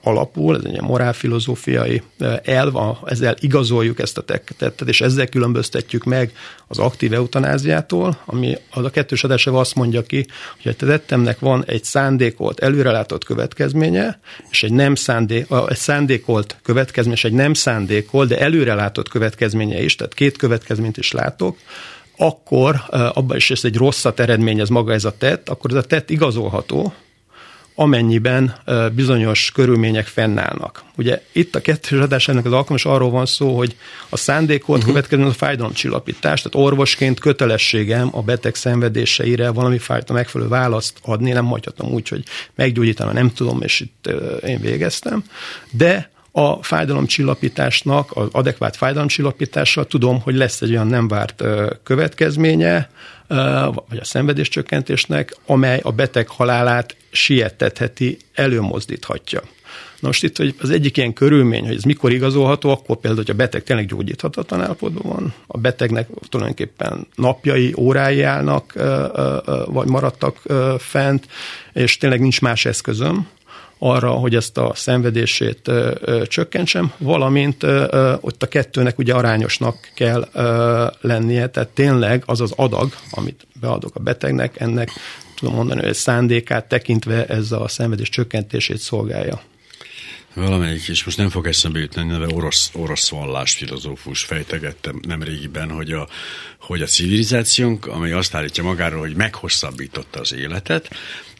alapul, 0.02 0.56
ez 0.56 0.64
egy 0.64 0.80
morálfilozófiai 0.80 2.02
elv, 2.42 2.76
a, 2.76 3.00
ezzel 3.04 3.34
igazoljuk 3.40 3.98
ezt 3.98 4.18
a 4.18 4.22
tettet, 4.22 4.80
és 4.86 5.00
ezzel 5.00 5.26
különböztetjük 5.26 6.04
meg 6.04 6.32
az 6.66 6.78
aktív 6.78 7.12
eutanáziától, 7.12 8.18
ami 8.24 8.56
az 8.70 8.84
a 8.84 8.90
kettős 8.90 9.20
hatás 9.20 9.46
azt 9.46 9.74
mondja 9.74 10.02
ki, 10.02 10.26
hogy 10.62 10.76
a 10.80 10.86
tettemnek 10.86 11.38
van 11.38 11.64
egy 11.66 11.84
szándékolt, 11.84 12.60
előrelátott 12.60 13.24
következménye, 13.24 14.20
és 14.50 14.62
egy 14.62 14.72
nem 14.72 14.94
szándék, 14.94 15.46
egy 15.68 15.76
szándékolt 15.76 16.56
következmény, 16.62 17.14
és 17.14 17.24
egy 17.24 17.32
nem 17.32 17.54
szándékolt, 17.54 18.28
de 18.28 18.40
előrelátott 18.40 19.08
következménye 19.08 19.82
is, 19.82 19.96
tehát 19.96 20.14
két 20.14 20.36
következményt 20.36 20.96
is 20.96 21.12
látok, 21.12 21.56
akkor 22.16 22.82
abban 22.88 23.36
is 23.36 23.50
ez 23.50 23.64
egy 23.64 23.76
rosszat 23.76 24.20
eredményez 24.20 24.68
maga 24.68 24.92
ez 24.92 25.04
a 25.04 25.16
tett, 25.18 25.48
akkor 25.48 25.70
ez 25.70 25.76
a 25.76 25.82
tett 25.82 26.10
igazolható, 26.10 26.94
amennyiben 27.76 28.54
bizonyos 28.92 29.50
körülmények 29.54 30.06
fennállnak. 30.06 30.84
Ugye 30.96 31.22
itt 31.32 31.54
a 31.54 31.60
kettős 31.60 32.00
adás 32.00 32.28
ennek 32.28 32.44
az 32.44 32.52
alkalmas 32.52 32.84
arról 32.84 33.10
van 33.10 33.26
szó, 33.26 33.56
hogy 33.56 33.76
a 34.08 34.16
szándékolt 34.16 34.78
uh-huh. 34.78 34.94
következően 34.94 35.28
a 35.28 35.32
fájdalomcsillapítás, 35.32 36.42
tehát 36.42 36.66
orvosként 36.66 37.20
kötelességem 37.20 38.08
a 38.12 38.22
beteg 38.22 38.54
szenvedéseire 38.54 39.50
valami 39.50 39.78
fajta 39.78 40.12
megfelelő 40.12 40.50
választ 40.50 40.98
adni, 41.02 41.30
nem 41.30 41.46
hagyhatom 41.46 41.92
úgy, 41.92 42.08
hogy 42.08 42.24
meggyógyítanom, 42.54 43.14
nem 43.14 43.32
tudom, 43.32 43.62
és 43.62 43.80
itt 43.80 44.10
én 44.46 44.60
végeztem, 44.60 45.24
de 45.70 46.12
A 46.36 46.62
fájdalomcsillapításnak, 46.62 48.10
az 48.14 48.28
adekvát 48.32 48.76
fájdalomcsillapítással 48.76 49.86
tudom, 49.86 50.20
hogy 50.20 50.34
lesz 50.34 50.60
egy 50.60 50.70
olyan 50.70 50.86
nem 50.86 51.08
várt 51.08 51.42
következménye, 51.82 52.90
vagy 53.88 53.98
a 54.00 54.04
szenvedéscsökkentésnek, 54.04 55.36
amely 55.46 55.80
a 55.82 55.92
beteg 55.92 56.28
halálát 56.28 56.96
sietetheti, 57.10 58.16
előmozdíthatja. 58.34 59.40
Na 60.00 60.06
most 60.06 60.22
itt 60.22 60.36
hogy 60.36 60.54
az 60.60 60.70
egyik 60.70 60.96
ilyen 60.96 61.12
körülmény, 61.12 61.66
hogy 61.66 61.76
ez 61.76 61.82
mikor 61.82 62.12
igazolható, 62.12 62.70
akkor 62.70 62.96
például, 62.96 63.22
hogy 63.26 63.34
a 63.34 63.38
beteg 63.38 63.62
tényleg 63.62 63.86
gyógyíthatatlan 63.86 64.60
állapotban 64.60 65.12
van, 65.12 65.34
a 65.46 65.58
betegnek 65.58 66.08
tulajdonképpen 66.28 67.06
napjai, 67.14 67.74
órái 67.76 68.22
állnak, 68.22 68.72
vagy 69.66 69.88
maradtak 69.88 70.42
fent, 70.78 71.26
és 71.72 71.96
tényleg 71.96 72.20
nincs 72.20 72.40
más 72.40 72.64
eszközöm, 72.64 73.28
arra, 73.84 74.10
hogy 74.10 74.34
ezt 74.34 74.58
a 74.58 74.72
szenvedését 74.74 75.70
csökkentsem, 76.26 76.92
valamint 76.98 77.62
ott 78.20 78.42
a 78.42 78.46
kettőnek 78.48 78.98
ugye 78.98 79.14
arányosnak 79.14 79.90
kell 79.94 80.28
lennie, 81.00 81.46
tehát 81.46 81.68
tényleg 81.68 82.22
az 82.26 82.40
az 82.40 82.52
adag, 82.56 82.92
amit 83.10 83.46
beadok 83.60 83.94
a 83.94 84.00
betegnek, 84.00 84.60
ennek 84.60 84.90
tudom 85.34 85.54
mondani, 85.54 85.82
hogy 85.82 85.94
szándékát 85.94 86.68
tekintve 86.68 87.26
ez 87.26 87.52
a 87.52 87.68
szenvedés 87.68 88.08
csökkentését 88.08 88.78
szolgálja. 88.78 89.40
Valamelyik, 90.34 90.88
és 90.88 91.04
most 91.04 91.16
nem 91.16 91.28
fog 91.28 91.46
eszembe 91.46 91.78
jutni, 91.78 92.02
neve 92.02 92.26
orosz, 92.34 92.70
orosz 92.74 93.10
vallás 93.10 93.52
filozófus 93.52 94.24
fejtegettem 94.24 95.00
nem 95.06 95.22
régiben, 95.22 95.70
hogy 95.70 95.92
a, 95.92 96.08
hogy 96.66 96.82
a 96.82 96.86
civilizációnk, 96.86 97.86
amely 97.86 98.12
azt 98.12 98.34
állítja 98.34 98.62
magáról, 98.62 99.00
hogy 99.00 99.16
meghosszabbította 99.16 100.20
az 100.20 100.34
életet, 100.34 100.90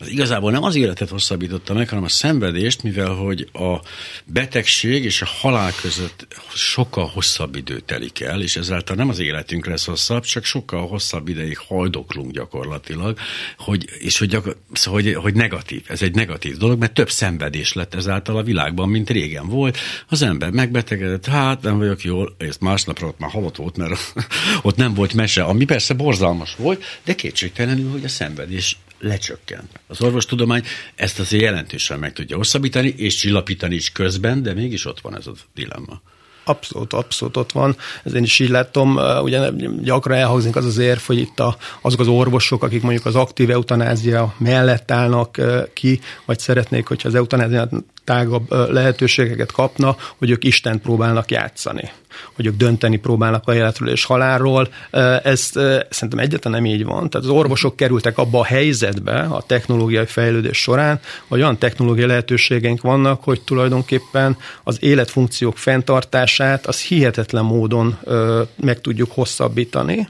az 0.01 0.09
igazából 0.09 0.51
nem 0.51 0.63
az 0.63 0.75
életet 0.75 1.09
hosszabbította 1.09 1.75
meg, 1.75 1.89
hanem 1.89 2.05
a 2.05 2.09
szenvedést, 2.09 2.83
mivel 2.83 3.15
hogy 3.15 3.49
a 3.53 3.81
betegség 4.25 5.05
és 5.05 5.23
a 5.23 5.27
halál 5.27 5.73
között 5.81 6.27
sokkal 6.55 7.07
hosszabb 7.07 7.57
idő 7.57 7.81
telik 7.81 8.21
el, 8.21 8.43
és 8.43 8.57
ezáltal 8.57 8.97
nem 8.97 9.09
az 9.09 9.19
életünk 9.19 9.67
lesz 9.67 9.85
hosszabb, 9.85 10.23
csak 10.23 10.45
sokkal 10.45 10.87
hosszabb 10.87 11.29
ideig 11.29 11.59
haldoklunk 11.59 12.31
gyakorlatilag, 12.31 13.19
hogy, 13.59 13.85
és 13.99 14.19
hogy, 14.19 14.29
gyakor, 14.29 14.57
hogy, 14.85 15.15
hogy 15.15 15.35
negatív, 15.35 15.83
ez 15.89 16.03
egy 16.03 16.15
negatív 16.15 16.57
dolog, 16.57 16.79
mert 16.79 16.95
több 16.95 17.11
szenvedés 17.11 17.73
lett 17.73 17.95
ezáltal 17.95 18.37
a 18.37 18.43
világban, 18.43 18.89
mint 18.89 19.11
régen 19.11 19.49
volt. 19.49 19.79
Az 20.09 20.23
ember 20.23 20.51
megbetegedett, 20.51 21.27
hát 21.27 21.63
nem 21.63 21.79
vagyok 21.79 22.03
jól, 22.03 22.35
ezt 22.39 22.61
másnapra 22.61 23.07
ott 23.07 23.19
már 23.19 23.31
halott 23.31 23.57
volt, 23.57 23.77
mert 23.77 24.15
ott 24.63 24.77
nem 24.77 24.95
volt 24.95 25.14
mese, 25.15 25.43
ami 25.43 25.65
persze 25.65 25.95
borzalmas 25.95 26.55
volt, 26.57 26.85
de 27.05 27.15
kétségtelenül, 27.15 27.91
hogy 27.91 28.05
a 28.05 28.09
szenvedés 28.09 28.77
lecsökkent. 28.99 29.81
Az 29.87 30.03
orvostudomány 30.03 30.63
ezt 30.95 31.19
azért 31.19 31.43
jelentősen 31.43 31.99
meg 31.99 32.13
tudja 32.13 32.37
hosszabbítani, 32.37 32.95
és 32.97 33.15
csillapítani 33.15 33.75
is 33.75 33.93
közben, 33.93 34.43
de 34.43 34.53
mégis 34.53 34.85
ott 34.85 35.01
van 35.01 35.17
ez 35.17 35.27
a 35.27 35.33
dilemma. 35.55 36.01
Abszolút, 36.45 36.93
abszolút 36.93 37.37
ott 37.37 37.53
van. 37.53 37.77
Ez 38.03 38.15
én 38.15 38.23
is 38.23 38.39
így 38.39 38.49
látom. 38.49 38.99
Ugye 39.23 39.51
gyakran 39.83 40.19
elhangzik 40.19 40.57
az 40.57 40.65
az 40.65 40.79
érv, 40.79 41.01
hogy 41.01 41.19
itt 41.19 41.41
a, 41.41 41.57
azok 41.81 42.01
az 42.01 42.07
orvosok, 42.07 42.63
akik 42.63 42.83
mondjuk 42.83 43.07
az 43.07 43.15
aktív 43.15 43.51
eutanázia 43.51 44.35
mellett 44.39 44.91
állnak 44.91 45.41
ki, 45.73 46.01
vagy 46.25 46.39
szeretnék, 46.39 46.87
hogyha 46.87 47.09
az 47.09 47.15
eutanázia 47.15 47.69
tágabb 48.05 48.53
lehetőségeket 48.73 49.53
kapna, 49.53 49.97
hogy 50.19 50.31
ők 50.31 50.45
Istent 50.45 50.83
próbálnak 50.83 51.31
játszani 51.31 51.91
hogy 52.35 52.47
ők 52.47 52.57
dönteni 52.57 52.97
próbálnak 52.97 53.49
a 53.49 53.55
életről 53.55 53.89
és 53.89 54.05
halálról. 54.05 54.69
Ez 55.23 55.51
szerintem 55.91 56.19
egyetlen 56.19 56.53
nem 56.53 56.67
így 56.67 56.85
van. 56.85 57.11
Tehát 57.11 57.27
az 57.27 57.33
orvosok 57.33 57.77
kerültek 57.77 58.19
abba 58.19 58.39
a 58.39 58.45
helyzetbe 58.45 59.21
a 59.21 59.43
technológiai 59.47 60.07
fejlődés 60.07 60.59
során, 60.59 61.01
hogy 61.29 61.41
olyan 61.41 61.59
technológiai 61.59 62.07
lehetőségeink 62.09 62.81
vannak, 62.81 63.25
hogy 63.25 63.41
tulajdonképpen 63.41 64.37
az 64.65 64.77
életfunkciók 64.81 65.57
fenntartását 65.57 66.67
az 66.67 66.83
hihetetlen 66.83 67.45
módon 67.45 67.99
meg 68.57 68.81
tudjuk 68.81 69.13
hosszabbítani, 69.13 70.09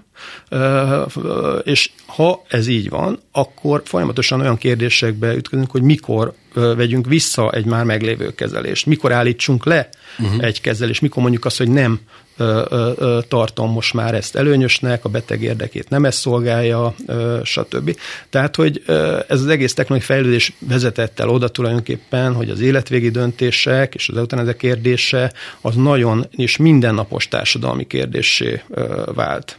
és 1.63 1.91
ha 2.07 2.43
ez 2.49 2.67
így 2.67 2.89
van, 2.89 3.19
akkor 3.33 3.83
folyamatosan 3.85 4.41
olyan 4.41 4.57
kérdésekbe 4.57 5.35
ütközünk, 5.35 5.71
hogy 5.71 5.83
mikor 5.83 6.35
vegyünk 6.55 7.07
vissza 7.07 7.51
egy 7.51 7.65
már 7.65 7.85
meglévő 7.85 8.35
kezelést, 8.35 8.87
mikor 8.87 9.13
állítsunk 9.13 9.65
le 9.65 9.89
uh-huh. 10.19 10.45
egy 10.45 10.61
kezelést, 10.61 11.01
mikor 11.01 11.23
mondjuk 11.23 11.45
azt, 11.45 11.59
hogy 11.59 11.71
nem 11.71 12.01
tartom 13.29 13.71
most 13.71 13.95
már 13.95 14.15
ezt 14.15 14.37
előnyösnek, 14.37 15.05
a 15.05 15.09
beteg 15.09 15.43
érdekét 15.43 15.89
nem 15.89 16.05
ez 16.05 16.15
szolgálja, 16.15 16.95
stb. 17.43 17.97
Tehát, 18.31 18.57
hogy 18.57 18.83
ez 19.29 19.41
az 19.41 19.47
egész 19.47 19.75
technológiai 19.75 20.17
fejlődés 20.17 20.53
vezetett 20.59 21.21
el 21.21 21.29
oda 21.29 21.49
tulajdonképpen, 21.49 22.35
hogy 22.35 22.51
az 22.51 22.61
életvégi 22.61 23.11
döntések 23.11 23.95
és 23.95 24.09
az 24.09 24.17
eutanázia 24.17 24.57
kérdése 24.57 25.33
az 25.61 25.75
nagyon 25.75 26.27
és 26.31 26.57
mindennapos 26.57 27.29
társadalmi 27.29 27.87
kérdésé 27.87 28.63
vált. 29.15 29.59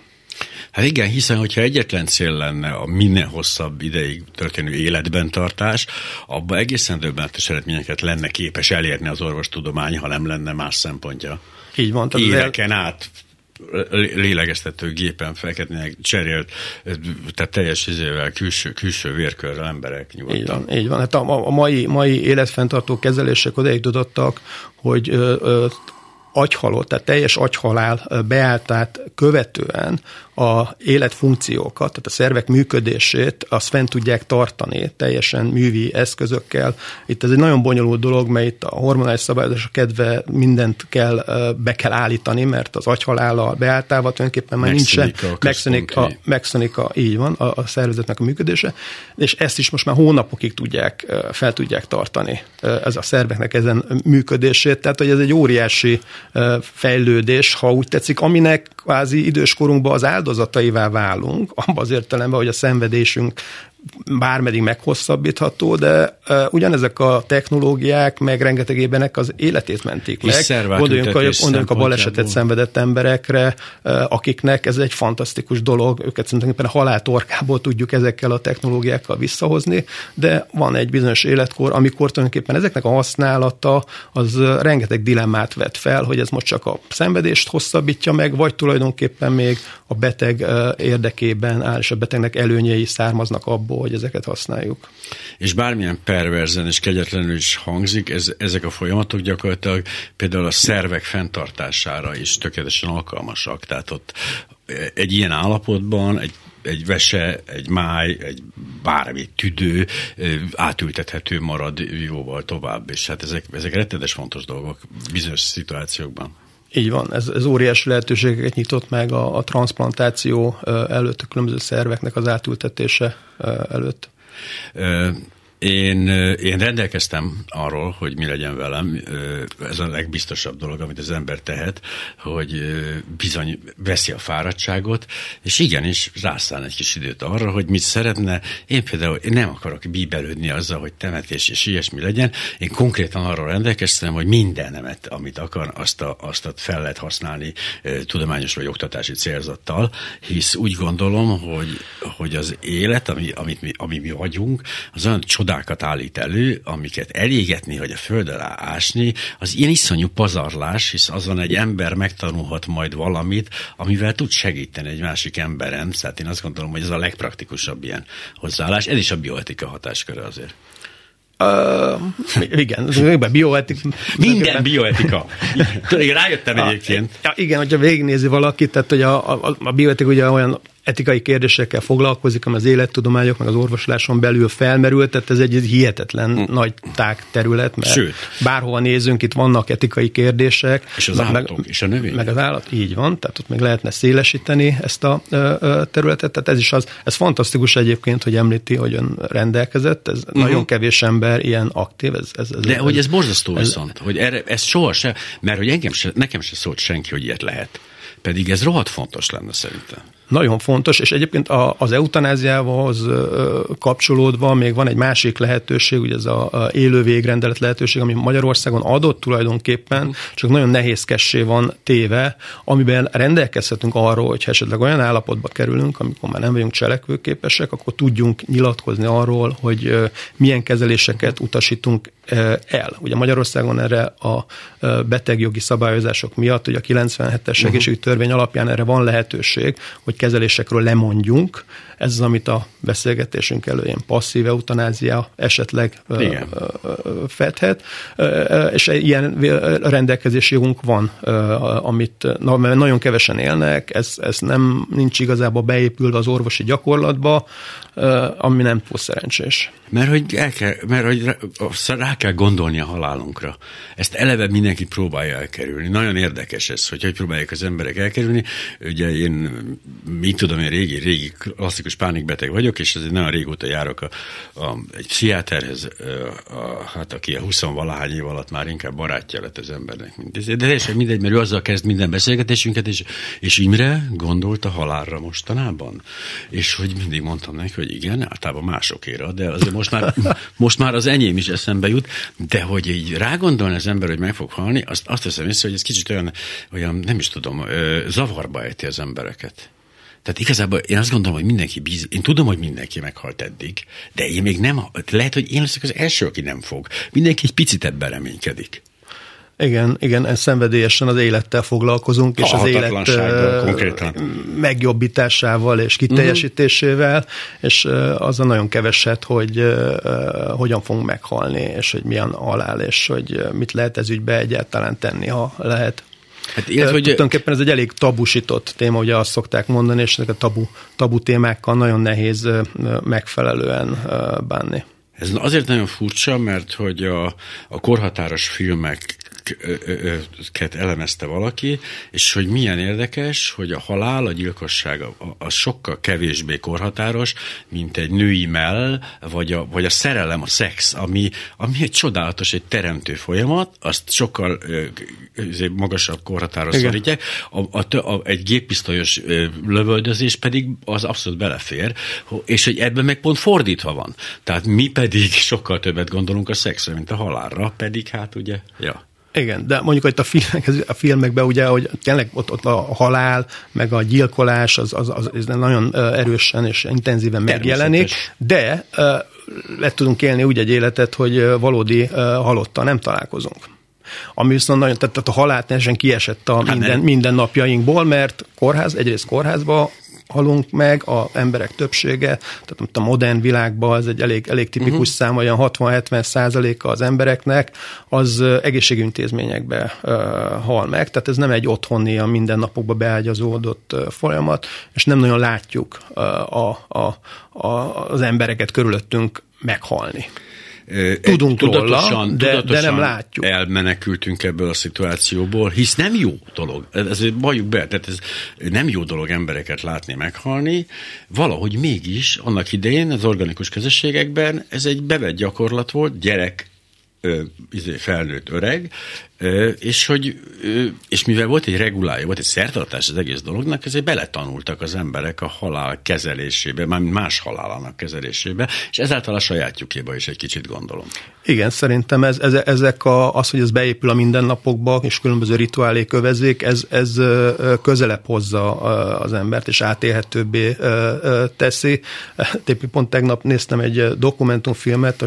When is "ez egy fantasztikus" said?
74.66-75.62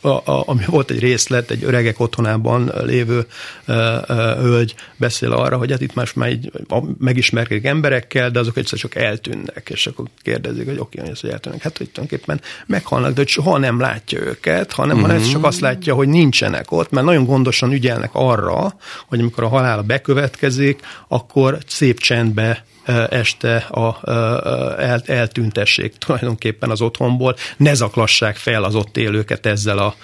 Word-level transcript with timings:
a, 0.00 0.08
a, 0.08 0.42
ami 0.46 0.64
volt 0.66 0.90
egy 0.90 0.98
részlet, 0.98 1.50
egy 1.50 1.64
öregek 1.64 2.00
otthonában 2.00 2.72
lévő 2.84 3.26
hölgy 4.36 4.74
beszél 4.96 5.32
arra, 5.32 5.56
hogy 5.56 5.70
hát 5.70 5.80
itt 5.80 5.94
más 5.94 6.12
már 6.12 6.30
így 6.30 6.50
megismerkedik 6.98 7.64
emberekkel, 7.64 8.30
de 8.30 8.38
azok 8.38 8.56
egyszer 8.56 8.78
csak 8.78 8.94
eltűnnek, 8.94 9.68
és 9.72 9.86
akkor 9.86 10.04
kérdezik, 10.22 10.66
hogy 10.66 10.78
oké, 10.78 11.00
okay, 11.00 11.12
hogy 11.20 11.30
eltűnnek. 11.30 11.62
Hát, 11.62 11.78
hogy 11.78 11.90
tulajdonképpen 11.90 12.40
meghalnak, 12.66 13.12
de 13.12 13.26
soha 13.26 13.58
nem 13.58 13.80
látja 13.80 14.20
őket, 14.20 14.72
hanem, 14.72 14.96
mm-hmm. 14.96 15.06
hanem 15.06 15.22
csak 15.22 15.44
azt 15.44 15.60
látja, 15.60 15.94
hogy 15.94 16.08
nincsenek 16.08 16.72
ott, 16.72 16.90
mert 16.90 17.06
nagyon 17.06 17.24
gondosan 17.24 17.72
ügyelnek 17.72 18.10
arra, 18.12 18.74
hogy 19.06 19.20
amikor 19.20 19.44
a 19.44 19.48
halála 19.48 19.82
bekövetkezik, 19.82 20.80
akkor 21.08 21.58
szép 21.66 21.98
csendbe 22.00 22.64
este 23.10 23.56
a, 23.56 24.10
el, 24.78 25.02
eltüntessék 25.06 25.96
tulajdonképpen 25.96 26.70
az 26.70 26.80
otthonból, 26.80 27.36
ne 27.56 27.74
zaklassák 27.74 28.36
fel 28.36 28.64
az 28.64 28.74
ott 28.74 28.96
élőket 28.96 29.46
ezzel 29.46 29.78
a 29.78 29.94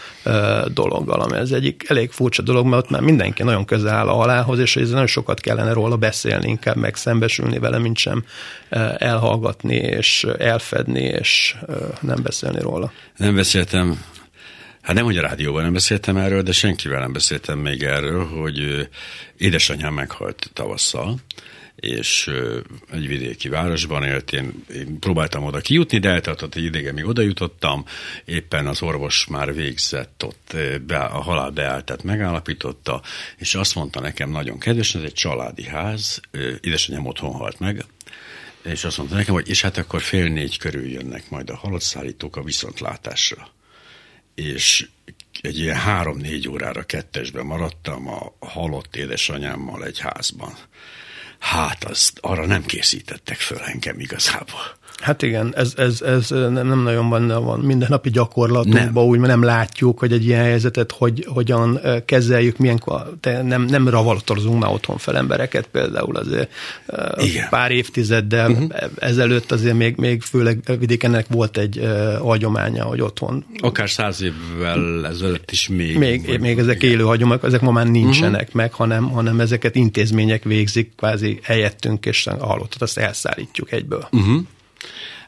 dologgal, 0.68 1.20
ami 1.20 1.36
ez 1.36 1.50
egyik 1.50 1.84
elég 1.88 2.10
furcsa 2.10 2.42
dolog, 2.42 2.66
mert 2.66 2.82
ott 2.82 2.90
már 2.90 3.00
mindenki 3.00 3.42
nagyon 3.42 3.64
közel 3.64 3.94
áll 3.94 4.08
a 4.08 4.14
halálhoz, 4.14 4.58
és 4.58 4.76
ez 4.76 4.90
nagyon 4.90 5.06
sokat 5.06 5.40
kellene 5.40 5.72
róla 5.72 5.96
beszélni, 5.96 6.48
inkább 6.48 6.76
meg 6.76 6.96
szembesülni 6.96 7.58
vele, 7.58 7.78
mint 7.78 7.96
sem 7.96 8.24
elhallgatni 8.98 9.74
és 9.74 10.26
elfedni, 10.38 11.02
és 11.02 11.56
nem 12.00 12.22
beszélni 12.22 12.60
róla. 12.60 12.92
Nem 13.16 13.34
beszéltem 13.34 14.04
Hát 14.84 14.94
nem, 14.94 15.04
hogy 15.04 15.16
a 15.16 15.22
rádióban 15.22 15.62
nem 15.62 15.72
beszéltem 15.72 16.16
erről, 16.16 16.42
de 16.42 16.52
senkivel 16.52 17.00
nem 17.00 17.12
beszéltem 17.12 17.58
még 17.58 17.82
erről, 17.82 18.26
hogy 18.26 18.88
édesanyám 19.36 19.94
meghalt 19.94 20.50
tavasszal, 20.52 21.18
és 21.84 22.30
egy 22.90 23.06
vidéki 23.06 23.48
városban 23.48 24.04
élt, 24.04 24.32
én, 24.32 24.64
én 24.74 24.98
próbáltam 24.98 25.44
oda 25.44 25.60
kijutni, 25.60 25.98
de 25.98 26.08
eltartott 26.08 26.54
egy 26.54 26.64
ideig, 26.64 26.92
míg 26.92 27.06
oda 27.06 27.22
jutottam, 27.22 27.84
éppen 28.24 28.66
az 28.66 28.82
orvos 28.82 29.26
már 29.26 29.54
végzett 29.54 30.24
ott, 30.24 30.56
be, 30.86 30.98
a 30.98 31.20
halál 31.20 31.50
beálltát 31.50 32.02
megállapította, 32.02 33.02
és 33.36 33.54
azt 33.54 33.74
mondta 33.74 34.00
nekem 34.00 34.30
nagyon 34.30 34.58
kedvesen, 34.58 35.00
ez 35.00 35.06
egy 35.06 35.14
családi 35.14 35.64
ház, 35.64 36.20
édesanyám 36.60 37.06
otthon 37.06 37.32
halt 37.32 37.58
meg, 37.58 37.84
és 38.62 38.84
azt 38.84 38.96
mondta 38.96 39.16
nekem, 39.16 39.34
hogy 39.34 39.48
és 39.48 39.62
hát 39.62 39.76
akkor 39.76 40.02
fél 40.02 40.28
négy 40.28 40.58
körül 40.58 40.90
jönnek 40.90 41.30
majd 41.30 41.50
a 41.50 41.56
halott 41.56 41.82
szállítók 41.82 42.36
a 42.36 42.42
viszontlátásra. 42.42 43.48
És 44.34 44.88
egy 45.40 45.58
ilyen 45.58 45.76
három-négy 45.76 46.48
órára 46.48 46.82
kettesben 46.82 47.46
maradtam 47.46 48.08
a 48.08 48.32
halott 48.38 48.96
édesanyámmal 48.96 49.84
egy 49.84 49.98
házban 49.98 50.52
hát 51.44 51.84
azt 51.84 52.18
arra 52.20 52.46
nem 52.46 52.64
készítettek 52.64 53.36
föl 53.36 53.58
engem 53.58 54.00
igazából. 54.00 54.76
Hát 55.04 55.22
igen, 55.22 55.52
ez, 55.56 55.72
ez, 55.76 56.02
ez 56.02 56.30
nem, 56.30 56.52
nem 56.52 56.82
nagyon 56.82 57.08
van, 57.08 57.26
van 57.26 57.60
mindennapi 57.60 58.10
gyakorlatunkban, 58.10 59.04
úgy, 59.04 59.18
mert 59.18 59.32
nem 59.32 59.42
látjuk, 59.42 59.98
hogy 59.98 60.12
egy 60.12 60.26
ilyen 60.26 60.42
helyzetet 60.42 60.92
hogy, 60.92 61.26
hogyan 61.28 61.80
kezeljük, 62.04 62.56
milyen, 62.56 62.82
te 63.20 63.42
nem, 63.42 63.62
nem 63.62 63.88
ravalotozunk 63.88 64.60
már 64.62 64.72
otthon 64.72 64.98
fel 64.98 65.16
embereket 65.16 65.66
például 65.66 66.16
azért 66.16 66.52
igen. 67.16 67.48
pár 67.48 67.70
évtizeddel 67.70 68.50
uh-huh. 68.50 68.68
ezelőtt 68.98 69.52
azért 69.52 69.76
még, 69.76 69.96
még 69.96 70.22
főleg 70.22 70.58
vidékennek 70.78 71.26
volt 71.28 71.56
egy 71.56 71.78
uh, 71.78 72.16
hagyománya, 72.18 72.84
hogy 72.84 73.00
otthon. 73.00 73.44
Akár 73.58 73.90
száz 73.90 74.22
évvel 74.22 75.06
ezelőtt 75.06 75.50
is 75.50 75.68
még. 75.68 75.98
Még, 75.98 76.26
vagy, 76.26 76.40
még 76.40 76.58
ezek 76.58 76.82
igen. 76.82 76.90
élő 76.90 77.02
hagyományok, 77.02 77.44
ezek 77.44 77.60
ma 77.60 77.70
már 77.70 77.86
nincsenek 77.86 78.40
uh-huh. 78.40 78.54
meg, 78.54 78.72
hanem, 78.72 79.10
hanem 79.10 79.40
ezeket 79.40 79.74
intézmények 79.74 80.44
végzik 80.44 80.92
kvázi 80.96 81.33
helyettünk, 81.42 82.06
és 82.06 82.26
a 82.26 82.46
halottat 82.46 82.82
azt 82.82 82.98
elszállítjuk 82.98 83.72
egyből. 83.72 84.08
Uh-huh. 84.10 84.42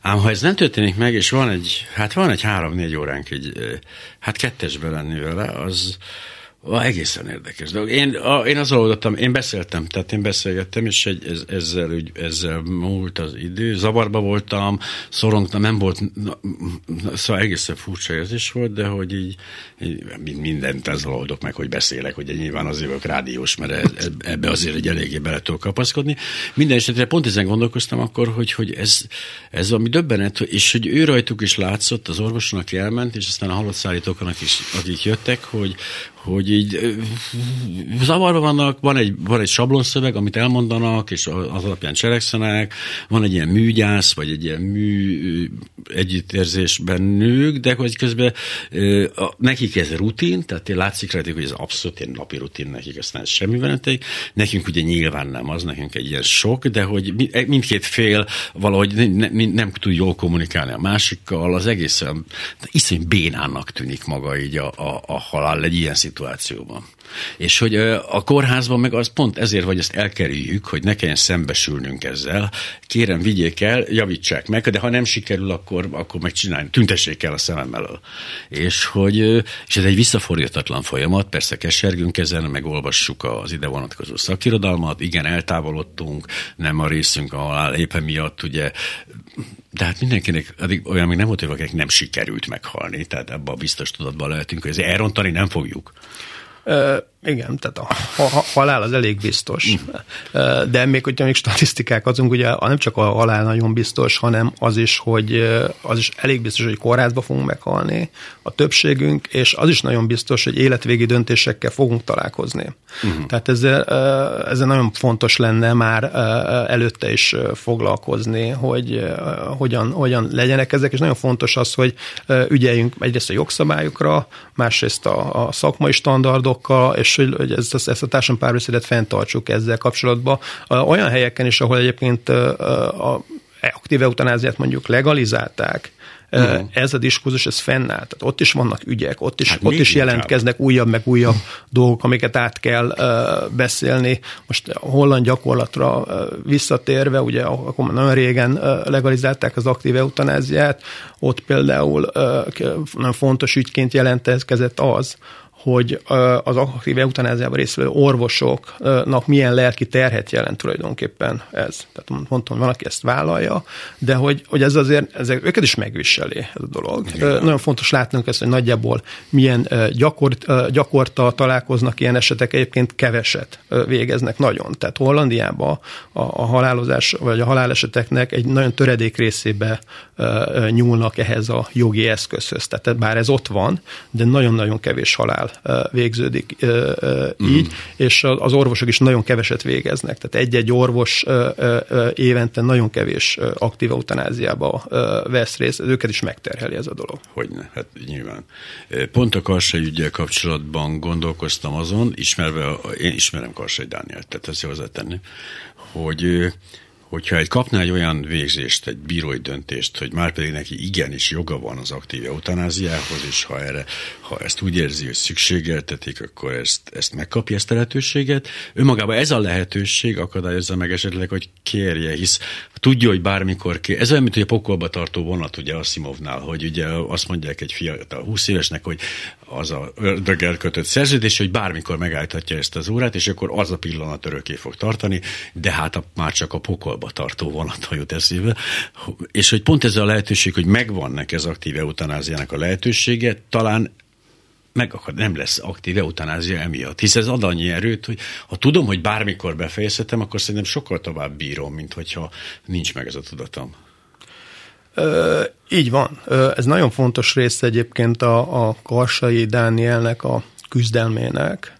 Ám 0.00 0.18
ha 0.18 0.30
ez 0.30 0.40
nem 0.40 0.54
történik 0.54 0.96
meg, 0.96 1.14
és 1.14 1.30
van 1.30 1.50
egy, 1.50 1.86
hát 1.94 2.12
van 2.12 2.30
egy 2.30 2.42
három-négy 2.42 2.96
óránk 2.96 3.30
egy, 3.30 3.52
hát 4.18 4.36
kettesbe 4.36 4.88
lenni 4.88 5.20
vele, 5.20 5.44
az, 5.44 5.96
a, 6.68 6.82
egészen 6.82 7.28
érdekes 7.28 7.70
dolog. 7.70 7.90
Én, 7.90 8.14
a, 8.14 8.46
én 8.46 8.56
az 8.56 8.72
oldottam, 8.72 9.16
én 9.16 9.32
beszéltem, 9.32 9.86
tehát 9.86 10.12
én 10.12 10.22
beszélgettem, 10.22 10.86
és 10.86 11.06
egy, 11.06 11.26
ez, 11.26 11.44
ezzel, 11.48 11.90
úgy, 11.90 12.10
ezzel 12.14 12.60
múlt 12.60 13.18
az 13.18 13.34
idő, 13.36 13.74
zavarba 13.74 14.20
voltam, 14.20 14.78
szorongtam, 15.08 15.60
nem 15.60 15.78
volt, 15.78 16.00
na, 16.14 16.38
szóval 17.14 17.42
egészen 17.42 17.76
furcsa 17.76 18.14
érzés 18.14 18.52
volt, 18.52 18.72
de 18.72 18.86
hogy 18.86 19.12
így, 19.12 19.36
így 20.26 20.36
mindent 20.36 20.88
ezzel 20.88 21.12
oldok 21.12 21.42
meg, 21.42 21.54
hogy 21.54 21.68
beszélek, 21.68 22.14
hogy 22.14 22.26
nyilván 22.36 22.66
azért 22.66 22.86
vagyok 22.86 23.04
rádiós, 23.04 23.56
mert 23.56 24.04
ebbe 24.18 24.50
azért 24.50 24.74
egy 24.74 24.88
eléggé 24.88 25.18
bele 25.18 25.40
tudok 25.40 25.60
kapaszkodni. 25.60 26.16
Minden 26.54 26.76
esetre 26.76 27.04
pont 27.04 27.26
ezen 27.26 27.46
gondolkoztam 27.46 28.00
akkor, 28.00 28.28
hogy, 28.28 28.52
hogy 28.52 28.72
ez, 28.72 29.00
ez 29.50 29.70
ami 29.70 29.88
döbbenet, 29.88 30.40
és 30.40 30.72
hogy 30.72 30.86
ő 30.86 31.04
rajtuk 31.04 31.42
is 31.42 31.56
látszott, 31.56 32.08
az 32.08 32.20
orvoson, 32.20 32.60
aki 32.60 32.76
elment, 32.76 33.16
és 33.16 33.26
aztán 33.28 33.50
a 33.50 33.54
halott 33.54 33.74
szállítókon, 33.74 34.28
akik, 34.28 34.48
akik 34.78 35.04
jöttek, 35.04 35.44
hogy, 35.44 35.74
hogy 36.26 36.50
így 36.50 36.96
zavarva 38.02 38.40
vannak, 38.40 38.80
van 38.80 38.96
egy, 38.96 39.14
van 39.18 39.40
egy 39.40 39.48
sablonszöveg, 39.48 40.16
amit 40.16 40.36
elmondanak, 40.36 41.10
és 41.10 41.26
az 41.26 41.64
alapján 41.64 41.92
cselekszenek, 41.92 42.74
van 43.08 43.22
egy 43.22 43.32
ilyen 43.32 43.48
műgyász, 43.48 44.14
vagy 44.14 44.30
egy 44.30 44.44
ilyen 44.44 44.60
mű 44.60 45.50
együttérzésben 45.94 47.02
nők, 47.02 47.56
de 47.56 47.74
hogy 47.74 47.96
közben 47.96 48.32
nekik 49.38 49.76
ez 49.76 49.94
rutin, 49.94 50.44
tehát 50.44 50.68
látszik 50.68 51.12
rajta, 51.12 51.32
hogy 51.32 51.44
ez 51.44 51.50
abszolút 51.50 52.00
egy 52.00 52.08
napi 52.08 52.36
rutin 52.36 52.68
nekik, 52.68 52.98
aztán 52.98 53.22
ez 53.22 53.28
semmi 53.28 53.58
veneték. 53.58 54.04
Nekünk 54.32 54.66
ugye 54.66 54.80
nyilván 54.80 55.26
nem 55.26 55.50
az, 55.50 55.62
nekünk 55.62 55.94
egy 55.94 56.06
ilyen 56.10 56.22
sok, 56.22 56.66
de 56.66 56.82
hogy 56.82 57.30
mindkét 57.46 57.84
fél 57.84 58.26
valahogy 58.52 58.94
ne, 58.94 59.28
ne, 59.28 59.44
nem 59.44 59.72
tud 59.72 59.94
jól 59.94 60.14
kommunikálni 60.14 60.72
a 60.72 60.78
másikkal, 60.78 61.54
az 61.54 61.66
egészen 61.66 62.24
iszonyú 62.70 63.02
bénának 63.08 63.70
tűnik 63.70 64.04
maga 64.04 64.38
így 64.38 64.56
a, 64.56 64.66
a, 64.66 65.02
a 65.06 65.20
halál 65.20 65.64
egy 65.64 65.74
ilyen 65.74 65.94
szituáció 65.94 66.15
szituációban. 66.16 66.84
És 67.36 67.58
hogy 67.58 67.76
a 68.08 68.22
kórházban 68.24 68.80
meg 68.80 68.94
az 68.94 69.08
pont 69.08 69.38
ezért, 69.38 69.64
hogy 69.64 69.78
ezt 69.78 69.94
elkerüljük, 69.94 70.66
hogy 70.66 70.82
ne 70.82 70.94
kelljen 70.94 71.16
szembesülnünk 71.16 72.04
ezzel. 72.04 72.50
Kérem, 72.86 73.20
vigyék 73.20 73.60
el, 73.60 73.84
javítsák 73.88 74.48
meg, 74.48 74.68
de 74.68 74.78
ha 74.78 74.90
nem 74.90 75.04
sikerül, 75.04 75.50
akkor, 75.50 75.88
akkor 75.90 76.20
meg 76.20 76.32
csinálni, 76.32 76.68
tüntessék 76.70 77.22
el 77.22 77.32
a 77.32 77.38
szemem 77.38 77.74
elől. 77.74 78.00
És, 78.48 78.84
hogy, 78.84 79.16
és 79.66 79.76
ez 79.76 79.84
egy 79.84 79.94
visszafordítatlan 79.94 80.82
folyamat, 80.82 81.28
persze 81.28 81.56
kesergünk 81.56 82.18
ezen, 82.18 82.42
megolvassuk 82.42 83.24
az 83.24 83.52
ide 83.52 83.66
vonatkozó 83.66 84.16
szakirodalmat, 84.16 85.00
igen, 85.00 85.26
eltávolodtunk, 85.26 86.26
nem 86.56 86.78
a 86.78 86.88
részünk 86.88 87.32
a 87.32 87.38
halál 87.38 87.74
éppen 87.74 88.02
miatt, 88.02 88.42
ugye 88.42 88.72
de 89.70 89.84
hát 89.84 90.00
mindenkinek 90.00 90.54
addig 90.58 90.88
olyan 90.88 91.08
még 91.08 91.16
nem 91.16 91.26
volt, 91.26 91.40
hogy 91.40 91.70
nem 91.72 91.88
sikerült 91.88 92.46
meghalni, 92.46 93.04
tehát 93.04 93.30
ebben 93.30 93.54
a 93.54 93.56
biztos 93.56 93.90
tudatban 93.90 94.28
lehetünk, 94.28 94.62
hogy 94.62 94.80
elrontani 94.80 95.30
nem 95.30 95.48
fogjuk. 95.48 95.92
呃 96.66 97.00
Igen, 97.26 97.58
tehát 97.58 97.78
a, 97.78 97.86
a 98.22 98.42
halál 98.54 98.82
az 98.82 98.92
elég 98.92 99.20
biztos. 99.20 99.74
De 100.70 100.86
még 100.86 101.04
hogyha 101.04 101.24
még 101.24 101.34
statisztikák 101.34 102.06
azunk, 102.06 102.30
ugye 102.30 102.54
nem 102.60 102.78
csak 102.78 102.96
a 102.96 103.02
halál 103.02 103.44
nagyon 103.44 103.72
biztos, 103.72 104.16
hanem 104.16 104.52
az 104.58 104.76
is, 104.76 104.98
hogy 104.98 105.48
az 105.80 105.98
is 105.98 106.10
elég 106.16 106.40
biztos, 106.42 106.64
hogy 106.64 106.78
kórházba 106.78 107.20
fogunk 107.20 107.46
meghalni 107.46 108.10
a 108.42 108.50
többségünk, 108.50 109.26
és 109.26 109.54
az 109.54 109.68
is 109.68 109.80
nagyon 109.80 110.06
biztos, 110.06 110.44
hogy 110.44 110.58
életvégi 110.58 111.04
döntésekkel 111.04 111.70
fogunk 111.70 112.04
találkozni. 112.04 112.74
Uh-huh. 113.02 113.26
Tehát 113.26 113.48
ezzel, 113.48 113.84
ezzel 114.44 114.66
nagyon 114.66 114.92
fontos 114.92 115.36
lenne 115.36 115.72
már 115.72 116.04
előtte 116.68 117.12
is 117.12 117.34
foglalkozni, 117.54 118.48
hogy 118.48 119.04
hogyan, 119.56 119.92
hogyan 119.92 120.28
legyenek 120.32 120.72
ezek, 120.72 120.92
és 120.92 120.98
nagyon 120.98 121.14
fontos 121.14 121.56
az, 121.56 121.74
hogy 121.74 121.94
ügyeljünk 122.48 122.94
egyrészt 122.98 123.30
a 123.30 123.32
jogszabályokra, 123.32 124.28
másrészt 124.54 125.06
a, 125.06 125.46
a 125.46 125.52
szakmai 125.52 125.92
standardokkal, 125.92 126.94
és 126.94 127.15
hogy, 127.16 127.34
hogy 127.36 127.52
ezt, 127.52 127.74
ezt 127.74 128.02
a 128.02 128.06
társadalmi 128.06 128.40
párbeszédet 128.40 128.84
fenntartsuk 128.84 129.48
ezzel 129.48 129.78
kapcsolatban. 129.78 130.38
Olyan 130.68 131.08
helyeken 131.08 131.46
is, 131.46 131.60
ahol 131.60 131.78
egyébként 131.78 132.28
a 132.28 133.24
aktív 133.74 134.02
eutanáziát 134.02 134.58
mondjuk 134.58 134.86
legalizálták, 134.86 135.92
Uh-huh. 136.30 136.68
Ez 136.72 136.94
a 136.94 136.98
diskurzus, 136.98 137.46
ez 137.46 137.58
fennáll. 137.58 137.86
Tehát 137.86 138.22
ott 138.22 138.40
is 138.40 138.52
vannak 138.52 138.80
ügyek, 138.86 139.20
ott 139.20 139.40
is, 139.40 139.50
hát 139.50 139.58
ott 139.62 139.72
is 139.72 139.94
jelentkeznek 139.94 140.52
inkább. 140.52 140.66
újabb 140.66 140.88
meg 140.88 141.02
újabb 141.04 141.34
dolgok, 141.68 142.04
amiket 142.04 142.36
át 142.36 142.60
kell 142.60 142.86
uh, 142.86 143.50
beszélni. 143.50 144.20
Most 144.46 144.68
a 144.68 144.78
holland 144.88 145.24
gyakorlatra 145.24 145.96
uh, 145.98 146.20
visszatérve, 146.44 147.20
ugye 147.20 147.42
akkor 147.42 147.92
nagyon 147.92 148.14
régen 148.14 148.52
uh, 148.52 148.86
legalizálták 148.86 149.56
az 149.56 149.66
aktív 149.66 149.96
eutanáziát, 149.96 150.82
ott 151.18 151.40
például 151.40 152.10
uh, 152.14 152.82
nagyon 152.92 153.12
fontos 153.12 153.56
ügyként 153.56 153.94
jelentkezett 153.94 154.80
az, 154.80 155.16
hogy 155.72 156.00
az 156.44 156.56
aktív 156.56 156.98
eutanáziában 156.98 157.56
részvevő 157.56 157.88
orvosoknak 157.88 159.26
milyen 159.26 159.54
lelki 159.54 159.86
terhet 159.86 160.30
jelent 160.30 160.56
tulajdonképpen 160.56 161.42
ez. 161.50 161.86
Tehát 161.92 162.28
mondtam, 162.28 162.58
van, 162.58 162.68
aki 162.68 162.86
ezt 162.86 163.02
vállalja, 163.02 163.64
de 163.98 164.14
hogy, 164.14 164.42
hogy 164.48 164.62
ez 164.62 164.74
azért, 164.74 165.14
ezek, 165.14 165.46
őket 165.46 165.62
is 165.62 165.74
megviseli 165.74 166.38
ez 166.38 166.62
a 166.62 166.66
dolog. 166.66 167.06
Igen. 167.14 167.28
Nagyon 167.28 167.58
fontos 167.58 167.90
látnunk 167.90 168.26
ezt, 168.26 168.38
hogy 168.38 168.48
nagyjából 168.48 169.02
milyen 169.28 169.68
gyakor, 169.92 170.32
gyakorta 170.70 171.30
találkoznak 171.30 172.00
ilyen 172.00 172.16
esetek, 172.16 172.52
egyébként 172.52 172.94
keveset 172.94 173.58
végeznek 173.86 174.38
nagyon. 174.38 174.74
Tehát 174.78 174.96
Hollandiában 174.96 175.78
a, 176.12 176.20
a 176.20 176.44
halálozás, 176.44 177.16
vagy 177.18 177.40
a 177.40 177.44
haláleseteknek 177.44 178.32
egy 178.32 178.46
nagyon 178.46 178.74
töredék 178.74 179.16
részébe 179.16 179.80
nyúlnak 180.70 181.18
ehhez 181.18 181.48
a 181.48 181.68
jogi 181.72 182.08
eszközhöz. 182.08 182.66
Tehát 182.66 182.98
bár 182.98 183.16
ez 183.16 183.28
ott 183.28 183.46
van, 183.46 183.80
de 184.10 184.24
nagyon-nagyon 184.24 184.80
kevés 184.80 185.14
halál 185.14 185.50
végződik 185.90 186.56
így, 187.38 187.66
mm. 187.66 187.96
és 187.96 188.24
az 188.24 188.52
orvosok 188.52 188.88
is 188.88 188.98
nagyon 188.98 189.22
keveset 189.22 189.62
végeznek. 189.62 190.18
Tehát 190.18 190.46
egy-egy 190.46 190.72
orvos 190.72 191.24
évente 192.14 192.60
nagyon 192.60 192.90
kevés 192.90 193.38
aktív 193.54 193.90
eutanáziába 193.90 194.84
vesz 195.24 195.56
részt, 195.56 195.80
őket 195.80 196.10
is 196.10 196.20
megterheli 196.20 196.74
ez 196.74 196.86
a 196.86 196.94
dolog. 196.94 197.20
Hogyne, 197.32 197.70
hát 197.74 197.86
nyilván. 198.06 198.44
Pont 199.12 199.34
a 199.34 199.42
Karsai 199.42 199.80
ügyel 199.80 200.10
kapcsolatban 200.10 201.00
gondolkoztam 201.00 201.74
azon, 201.74 202.12
ismerve, 202.14 202.76
én 203.00 203.12
ismerem 203.12 203.52
Karsai 203.52 203.86
Dánielt, 203.86 204.28
tehát 204.28 204.48
ezt 204.48 204.64
hozzátenni, 204.64 205.20
hogy 205.92 206.52
hogyha 207.16 207.36
egy 207.36 207.48
kapná 207.48 207.80
egy 207.80 207.90
olyan 207.90 208.22
végzést, 208.22 208.86
egy 208.86 208.96
bírói 208.96 209.38
döntést, 209.38 209.98
hogy 209.98 210.12
már 210.12 210.32
pedig 210.32 210.52
neki 210.52 210.84
igenis 210.84 211.30
joga 211.30 211.58
van 211.58 211.78
az 211.78 211.90
aktív 211.90 212.24
eutanáziához, 212.24 213.24
és 213.28 213.44
ha 213.44 213.60
erre, 213.60 213.84
ha 214.20 214.38
ezt 214.38 214.60
úgy 214.60 214.76
érzi, 214.76 215.04
hogy 215.04 215.14
szükségeltetik, 215.14 216.20
akkor 216.20 216.52
ezt, 216.52 216.88
ezt 216.94 217.14
megkapja 217.14 217.56
ezt 217.56 217.70
a 217.70 217.74
lehetőséget. 217.74 218.48
Önmagában 218.74 219.16
ez 219.16 219.30
a 219.30 219.38
lehetőség 219.38 220.18
akadályozza 220.18 220.76
meg 220.76 220.92
esetleg, 220.92 221.28
hogy 221.28 221.48
kérje, 221.62 222.14
hisz 222.14 222.38
tudja, 222.74 223.08
hogy 223.08 223.20
bármikor 223.20 223.80
kér. 223.80 224.00
Ez 224.00 224.10
olyan, 224.10 224.22
mint 224.22 224.34
hogy 224.34 224.42
a 224.42 224.46
pokolba 224.46 224.88
tartó 224.88 225.22
vonat, 225.22 225.56
ugye 225.56 225.74
Asimovnál, 225.74 226.38
hogy 226.38 226.64
ugye 226.64 226.86
azt 226.86 227.28
mondják 227.28 227.60
egy 227.60 227.72
fiatal 227.72 228.22
20 228.24 228.48
évesnek, 228.48 228.84
hogy 228.84 229.00
az 229.48 229.70
a 229.70 229.92
ördöggel 229.94 230.56
kötött 230.56 230.84
szerződés, 230.84 231.38
hogy 231.38 231.50
bármikor 231.50 231.98
megállíthatja 231.98 232.56
ezt 232.56 232.76
az 232.76 232.88
órát, 232.88 233.14
és 233.14 233.28
akkor 233.28 233.50
az 233.52 233.70
a 233.70 233.78
pillanat 233.78 234.26
örökké 234.26 234.54
fog 234.54 234.74
tartani, 234.74 235.20
de 235.52 235.72
hát 235.72 235.96
a, 235.96 236.04
már 236.14 236.32
csak 236.32 236.52
a 236.52 236.58
pokolba 236.58 237.10
tartó 237.10 237.50
vonat 237.50 237.88
jut 237.90 238.12
eszébe. 238.12 238.56
És 239.30 239.50
hogy 239.50 239.62
pont 239.62 239.84
ez 239.84 239.96
a 239.96 240.04
lehetőség, 240.04 240.54
hogy 240.54 240.66
megvan 240.66 241.10
neki 241.10 241.34
az 241.34 241.46
aktív 241.46 241.76
eutanáziának 241.76 242.52
a 242.52 242.58
lehetősége, 242.58 243.42
talán 243.48 243.90
megakad, 244.72 245.14
nem 245.14 245.36
lesz 245.36 245.58
aktív 245.58 245.98
eutanázia 245.98 246.58
emiatt. 246.58 247.00
Hisz 247.00 247.16
ez 247.16 247.28
ad 247.28 247.42
annyi 247.42 247.70
erőt, 247.70 248.06
hogy 248.06 248.18
ha 248.48 248.56
tudom, 248.56 248.86
hogy 248.86 249.00
bármikor 249.00 249.56
befejezhetem, 249.56 250.20
akkor 250.20 250.40
szerintem 250.40 250.64
sokkal 250.64 251.00
tovább 251.00 251.36
bírom, 251.36 251.74
mint 251.74 251.92
hogyha 251.92 252.30
nincs 252.66 252.94
meg 252.94 253.06
ez 253.06 253.14
a 253.14 253.20
tudatom. 253.20 253.74
Így 255.68 255.90
van. 255.90 256.20
Ez 256.56 256.64
nagyon 256.64 256.90
fontos 256.90 257.34
része 257.34 257.66
egyébként 257.66 258.22
a, 258.22 258.68
a 258.68 258.76
Karsai 258.82 259.44
Dánielnek 259.44 260.24
a 260.24 260.42
küzdelmének, 260.68 261.76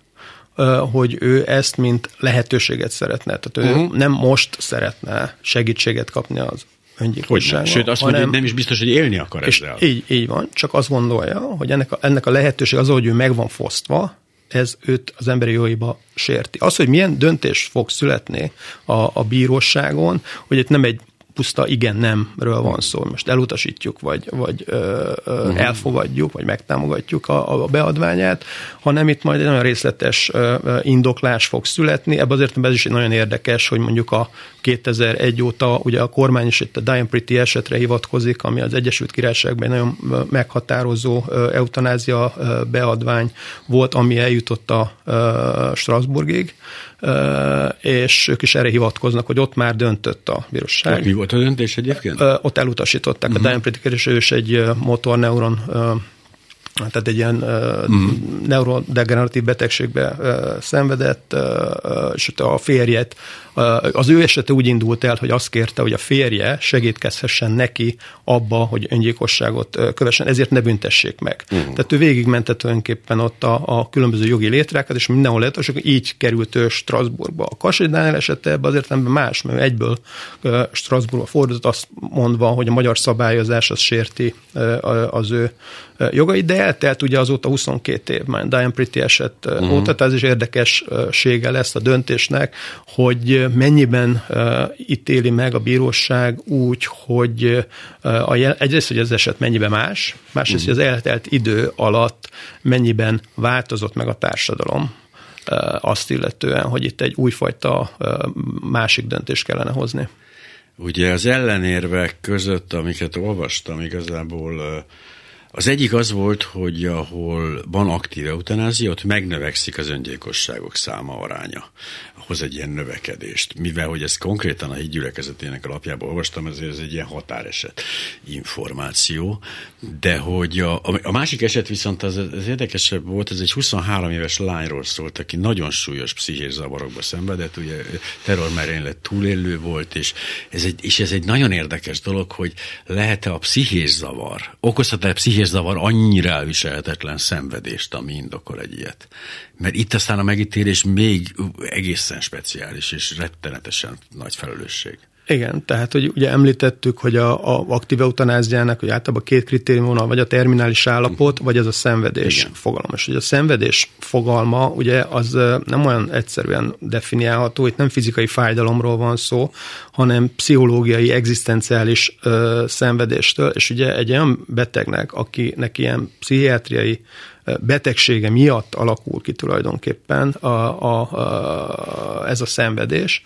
hogy 0.93 1.17
ő 1.21 1.49
ezt 1.51 1.77
mint 1.77 2.11
lehetőséget 2.19 2.91
szeretne. 2.91 3.39
Tehát 3.39 3.71
ő 3.71 3.81
uh-huh. 3.81 3.97
nem 3.97 4.13
most 4.13 4.57
szeretne 4.61 5.37
segítséget 5.41 6.11
kapni 6.11 6.39
az 6.39 6.67
öngyilkosságon. 6.99 7.67
Sőt, 7.67 7.89
azt 7.89 8.03
mondja, 8.03 8.21
hogy 8.21 8.31
nem 8.31 8.45
is 8.45 8.53
biztos, 8.53 8.79
hogy 8.79 8.89
élni 8.89 9.19
akar 9.19 9.47
és 9.47 9.61
ezzel. 9.61 9.77
Így, 9.81 10.05
így 10.07 10.27
van, 10.27 10.49
csak 10.53 10.75
azt 10.75 10.89
gondolja, 10.89 11.39
hogy 11.39 11.71
ennek 11.71 11.93
a, 11.93 11.99
ennek 12.01 12.27
a 12.27 12.31
lehetőség 12.31 12.79
az, 12.79 12.89
hogy 12.89 13.07
ő 13.07 13.13
meg 13.13 13.35
van 13.35 13.49
fosztva, 13.49 14.15
ez 14.49 14.77
őt 14.81 15.15
az 15.17 15.29
emberi 15.29 15.53
jóiba 15.53 16.01
sérti. 16.15 16.59
Az, 16.59 16.77
hogy 16.77 16.89
milyen 16.89 17.19
döntés 17.19 17.65
fog 17.65 17.91
születni 17.91 18.53
a, 18.85 18.93
a 18.93 19.25
bíróságon, 19.29 20.23
hogy 20.47 20.59
itt 20.59 20.69
nem 20.69 20.85
egy 20.85 21.01
puszta 21.37 21.67
igen-nemről 21.67 22.61
van 22.61 22.81
szó. 22.81 23.05
Most 23.11 23.29
elutasítjuk, 23.29 24.01
vagy, 24.01 24.29
vagy 24.31 24.65
ö, 24.67 25.13
ö, 25.25 25.33
uh-huh. 25.33 25.61
elfogadjuk, 25.61 26.33
vagy 26.33 26.45
megtámogatjuk 26.45 27.29
a, 27.29 27.63
a 27.63 27.67
beadványát, 27.67 28.45
hanem 28.81 29.09
itt 29.09 29.23
majd 29.23 29.41
egy 29.41 29.47
nagyon 29.47 29.63
részletes 29.63 30.31
ö, 30.33 30.79
indoklás 30.83 31.47
fog 31.47 31.65
születni. 31.65 32.19
Ebben 32.19 32.31
azért 32.31 32.65
ez 32.65 32.73
is 32.73 32.85
nagyon 32.85 33.13
érdekes, 33.13 33.69
hogy 33.69 33.79
mondjuk 33.79 34.13
a 34.13 34.31
2001 34.61 35.43
óta 35.43 35.81
ugye 35.83 36.01
a 36.01 36.07
kormány 36.07 36.47
is 36.47 36.61
itt 36.61 36.77
a 36.77 36.81
Diane 36.81 37.07
Pretty 37.07 37.39
esetre 37.39 37.77
hivatkozik, 37.77 38.43
ami 38.43 38.61
az 38.61 38.75
Egyesült 38.75 39.11
Királyságban 39.11 39.69
nagyon 39.69 39.99
meghatározó 40.31 41.25
eutanázia 41.53 42.35
beadvány 42.71 43.31
volt, 43.67 43.95
ami 43.95 44.19
eljutott 44.19 44.71
a 44.71 44.93
Strasbourgig, 45.75 46.55
és 47.81 48.29
ők 48.29 48.43
is 48.43 48.55
erre 48.55 48.69
hivatkoznak, 48.69 49.27
hogy 49.27 49.41
ott 49.41 49.55
már 49.55 49.77
döntött 49.77 50.29
a 50.29 50.47
bíróság. 50.51 51.05
Mi 51.05 51.13
volt 51.13 51.33
a 51.33 51.39
döntés 51.39 51.77
egyébként? 51.77 52.21
Ott 52.21 52.59
elutasították. 52.59 53.31
Uh-huh. 53.31 53.45
A 53.45 53.49
Diane 53.49 53.63
Pretty 53.63 53.95
és 53.95 54.07
ő 54.07 54.17
is 54.17 54.33
egy 54.33 54.65
motorneuron 54.75 55.61
tehát 56.77 57.09
egy 57.09 57.17
ilyen 57.17 57.45
mm. 57.91 58.09
neurodegeneratív 58.47 59.45
betegségbe 59.45 60.17
szenvedett, 60.61 61.37
és 62.15 62.33
a 62.37 62.59
férjet 62.59 63.17
az 63.93 64.09
ő 64.09 64.23
esete 64.23 64.53
úgy 64.53 64.67
indult 64.67 65.05
el, 65.05 65.17
hogy 65.21 65.31
azt 65.31 65.51
kérte, 65.51 65.83
hogy 65.83 65.93
a 65.93 65.99
férje 65.99 66.59
segítkezhessen 66.61 67.51
neki 67.51 67.97
abba, 68.25 68.57
hogy 68.57 68.87
öngyilkosságot 68.91 69.79
kövessen, 69.95 70.27
ezért 70.27 70.51
ne 70.51 70.61
büntessék 70.61 71.21
meg. 71.21 71.45
Uh-huh. 71.51 71.73
Tehát 71.73 71.93
ő 71.93 71.99
végigmente 71.99 72.57
tulajdonképpen 72.57 73.21
ott 73.21 73.45
a, 73.45 73.63
a 73.65 73.89
különböző 73.89 74.27
jogi 74.27 74.49
létrákat, 74.49 74.97
és 74.97 75.07
mindenhol 75.07 75.41
lehet, 75.41 75.57
és 75.57 75.73
így 75.83 76.17
került 76.17 76.55
ő 76.55 76.69
Strasbourgba. 76.69 77.45
A 77.45 77.57
Kassai 77.57 77.87
Dániel 77.87 78.15
esete 78.17 78.51
ebben 78.51 78.71
azért 78.71 78.89
nem 78.89 78.99
más, 78.99 79.43
mert 79.43 79.61
egyből 79.61 79.99
Strasbourgba 80.73 81.27
fordult, 81.29 81.65
azt 81.67 81.89
mondva, 81.95 82.47
hogy 82.47 82.69
a 82.69 82.73
magyar 82.73 82.99
szabályozás 82.99 83.71
az 83.71 83.79
sérti 83.79 84.35
az 85.11 85.31
ő 85.31 85.51
jogait, 86.11 86.45
de 86.45 86.63
eltelt 86.63 87.03
ugye 87.03 87.19
azóta 87.19 87.49
22 87.49 88.15
év 88.15 88.25
már 88.25 88.49
Diane 88.49 88.71
Pretty 88.71 89.01
eset 89.01 89.33
uh-huh. 89.47 89.73
óta, 89.73 89.95
tehát 89.95 90.13
ez 90.13 90.13
is 90.13 90.23
érdekessége 90.23 91.51
lesz 91.51 91.75
a 91.75 91.81
döntésnek, 91.81 92.55
hogy 92.87 93.46
mennyiben 93.55 94.25
ítéli 94.87 95.31
meg 95.31 95.55
a 95.55 95.59
bíróság 95.59 96.41
úgy, 96.45 96.87
hogy 96.89 97.67
uh, 98.05 98.31
a 98.31 98.35
jel, 98.35 98.55
egyrészt, 98.59 98.89
hogy 98.89 98.99
az 98.99 99.13
eset 99.13 99.39
mennyiben 99.39 99.71
más, 99.71 100.17
másrészt, 100.33 100.65
hogy 100.65 100.73
az 100.73 100.79
eltelt 100.79 101.27
idő 101.27 101.73
alatt 101.77 102.31
mennyiben 102.63 103.21
változott 103.35 103.95
meg 103.95 104.09
a 104.09 104.15
társadalom 104.15 104.83
uh, 104.83 105.75
azt 105.81 106.11
illetően, 106.11 106.65
hogy 106.65 106.85
itt 106.85 107.01
egy 107.01 107.15
újfajta 107.17 107.91
másik 108.61 109.07
döntést 109.07 109.45
kellene 109.45 109.71
hozni. 109.71 110.09
Ugye 110.77 111.13
az 111.13 111.27
ellenérvek 111.27 112.17
között, 112.21 112.73
amiket 112.73 113.17
olvastam, 113.17 113.81
igazából 113.81 114.85
az 115.51 115.69
egyik 115.69 115.93
az 115.93 116.11
volt, 116.11 116.43
hogy 116.43 116.85
ahol 116.85 117.63
van 117.71 117.89
aktív 117.89 118.27
eutanázia, 118.27 118.91
ott 118.91 119.05
megnövekszik 119.05 119.79
az 119.79 119.89
öngyilkosságok 119.89 120.77
száma 120.77 121.19
aránya 121.19 121.65
hoz 122.27 122.43
egy 122.43 122.55
ilyen 122.55 122.71
növekedést. 122.71 123.59
Mivel, 123.59 123.89
hogy 123.89 124.03
ez 124.03 124.17
konkrétan 124.17 124.71
a 124.71 124.75
hídgyülekezetének 124.75 125.65
alapjában 125.65 126.09
olvastam, 126.09 126.47
ezért 126.47 126.71
ez 126.71 126.79
egy 126.79 126.93
ilyen 126.93 127.07
határeset 127.07 127.83
információ, 128.25 129.43
de 130.01 130.19
hogy 130.19 130.59
a, 130.59 130.81
a 131.03 131.11
másik 131.13 131.43
eset 131.43 131.69
viszont 131.69 132.03
az, 132.03 132.17
az 132.17 132.49
érdekesebb 132.49 133.07
volt, 133.07 133.31
ez 133.31 133.41
egy 133.41 133.53
23 133.53 134.11
éves 134.11 134.39
lányról 134.39 134.85
szólt, 134.85 135.19
aki 135.19 135.37
nagyon 135.37 135.71
súlyos 135.71 136.15
pszichés 136.15 136.53
zavarokba 136.53 137.03
szenvedett, 137.03 137.57
ugye 137.57 137.83
terrormerénylet 138.25 138.97
túlélő 138.97 139.59
volt, 139.61 139.95
és 139.95 140.15
ez, 140.51 140.65
egy, 140.65 140.85
és 140.85 141.01
ez 141.01 141.13
egy 141.13 141.25
nagyon 141.25 141.53
érdekes 141.53 142.01
dolog, 142.01 142.33
hogy 142.33 142.53
lehet-e 142.87 143.33
a 143.33 143.39
pszichés 143.39 143.91
zavar, 143.91 144.57
okozhat-e 144.61 145.09
a 145.09 145.13
pszichés 145.13 145.47
zavar 145.49 145.77
annyira 145.77 146.31
elviselhetetlen 146.31 147.19
szenvedést, 147.19 147.95
ami 147.95 148.15
indokol 148.15 148.61
egy 148.61 148.79
ilyet. 148.79 149.09
Mert 149.59 149.75
itt 149.75 149.95
aztán 149.95 150.19
a 150.19 150.23
megítélés 150.23 150.85
még 150.85 151.35
egészen 151.69 152.16
speciális 152.21 152.93
és 152.93 153.17
rettenetesen 153.17 153.99
nagy 154.17 154.37
felelősség. 154.37 154.99
Igen, 155.29 155.65
tehát 155.65 155.93
hogy 155.93 156.13
ugye 156.15 156.31
említettük, 156.31 156.99
hogy 156.99 157.17
a, 157.17 157.57
a 157.57 157.65
aktív 157.69 158.01
eutanáziának, 158.01 158.81
hogy 158.81 158.89
általában 158.89 159.25
két 159.25 159.45
kritérium 159.45 159.95
van, 159.95 160.09
vagy 160.09 160.19
a 160.19 160.27
terminális 160.27 160.87
állapot, 160.87 161.39
vagy 161.39 161.57
ez 161.57 161.67
a 161.67 161.73
szenvedés 161.73 162.39
Igen. 162.39 162.53
fogalom. 162.53 162.91
És 162.95 163.09
ugye 163.09 163.17
a 163.17 163.21
szenvedés 163.21 163.91
fogalma 163.99 164.69
ugye 164.69 165.05
az 165.11 165.39
nem 165.65 165.87
olyan 165.87 166.13
egyszerűen 166.13 166.75
definiálható, 166.79 167.67
itt 167.67 167.77
nem 167.77 167.89
fizikai 167.89 168.27
fájdalomról 168.27 168.97
van 168.97 169.17
szó, 169.17 169.51
hanem 169.93 170.35
pszichológiai, 170.37 171.11
egzisztenciális 171.11 172.17
ö, 172.23 172.65
szenvedéstől, 172.69 173.49
és 173.49 173.71
ugye 173.71 173.97
egy 173.97 174.11
olyan 174.11 174.45
betegnek, 174.49 175.13
akinek 175.13 175.79
ilyen 175.79 176.11
pszichiátriai 176.19 177.01
betegsége 177.61 178.31
miatt 178.31 178.75
alakul 178.75 179.21
ki 179.21 179.33
tulajdonképpen 179.33 180.29
a, 180.29 180.47
a, 180.83 181.01
a, 181.01 182.29
ez 182.29 182.41
a 182.41 182.47
szenvedés. 182.47 183.23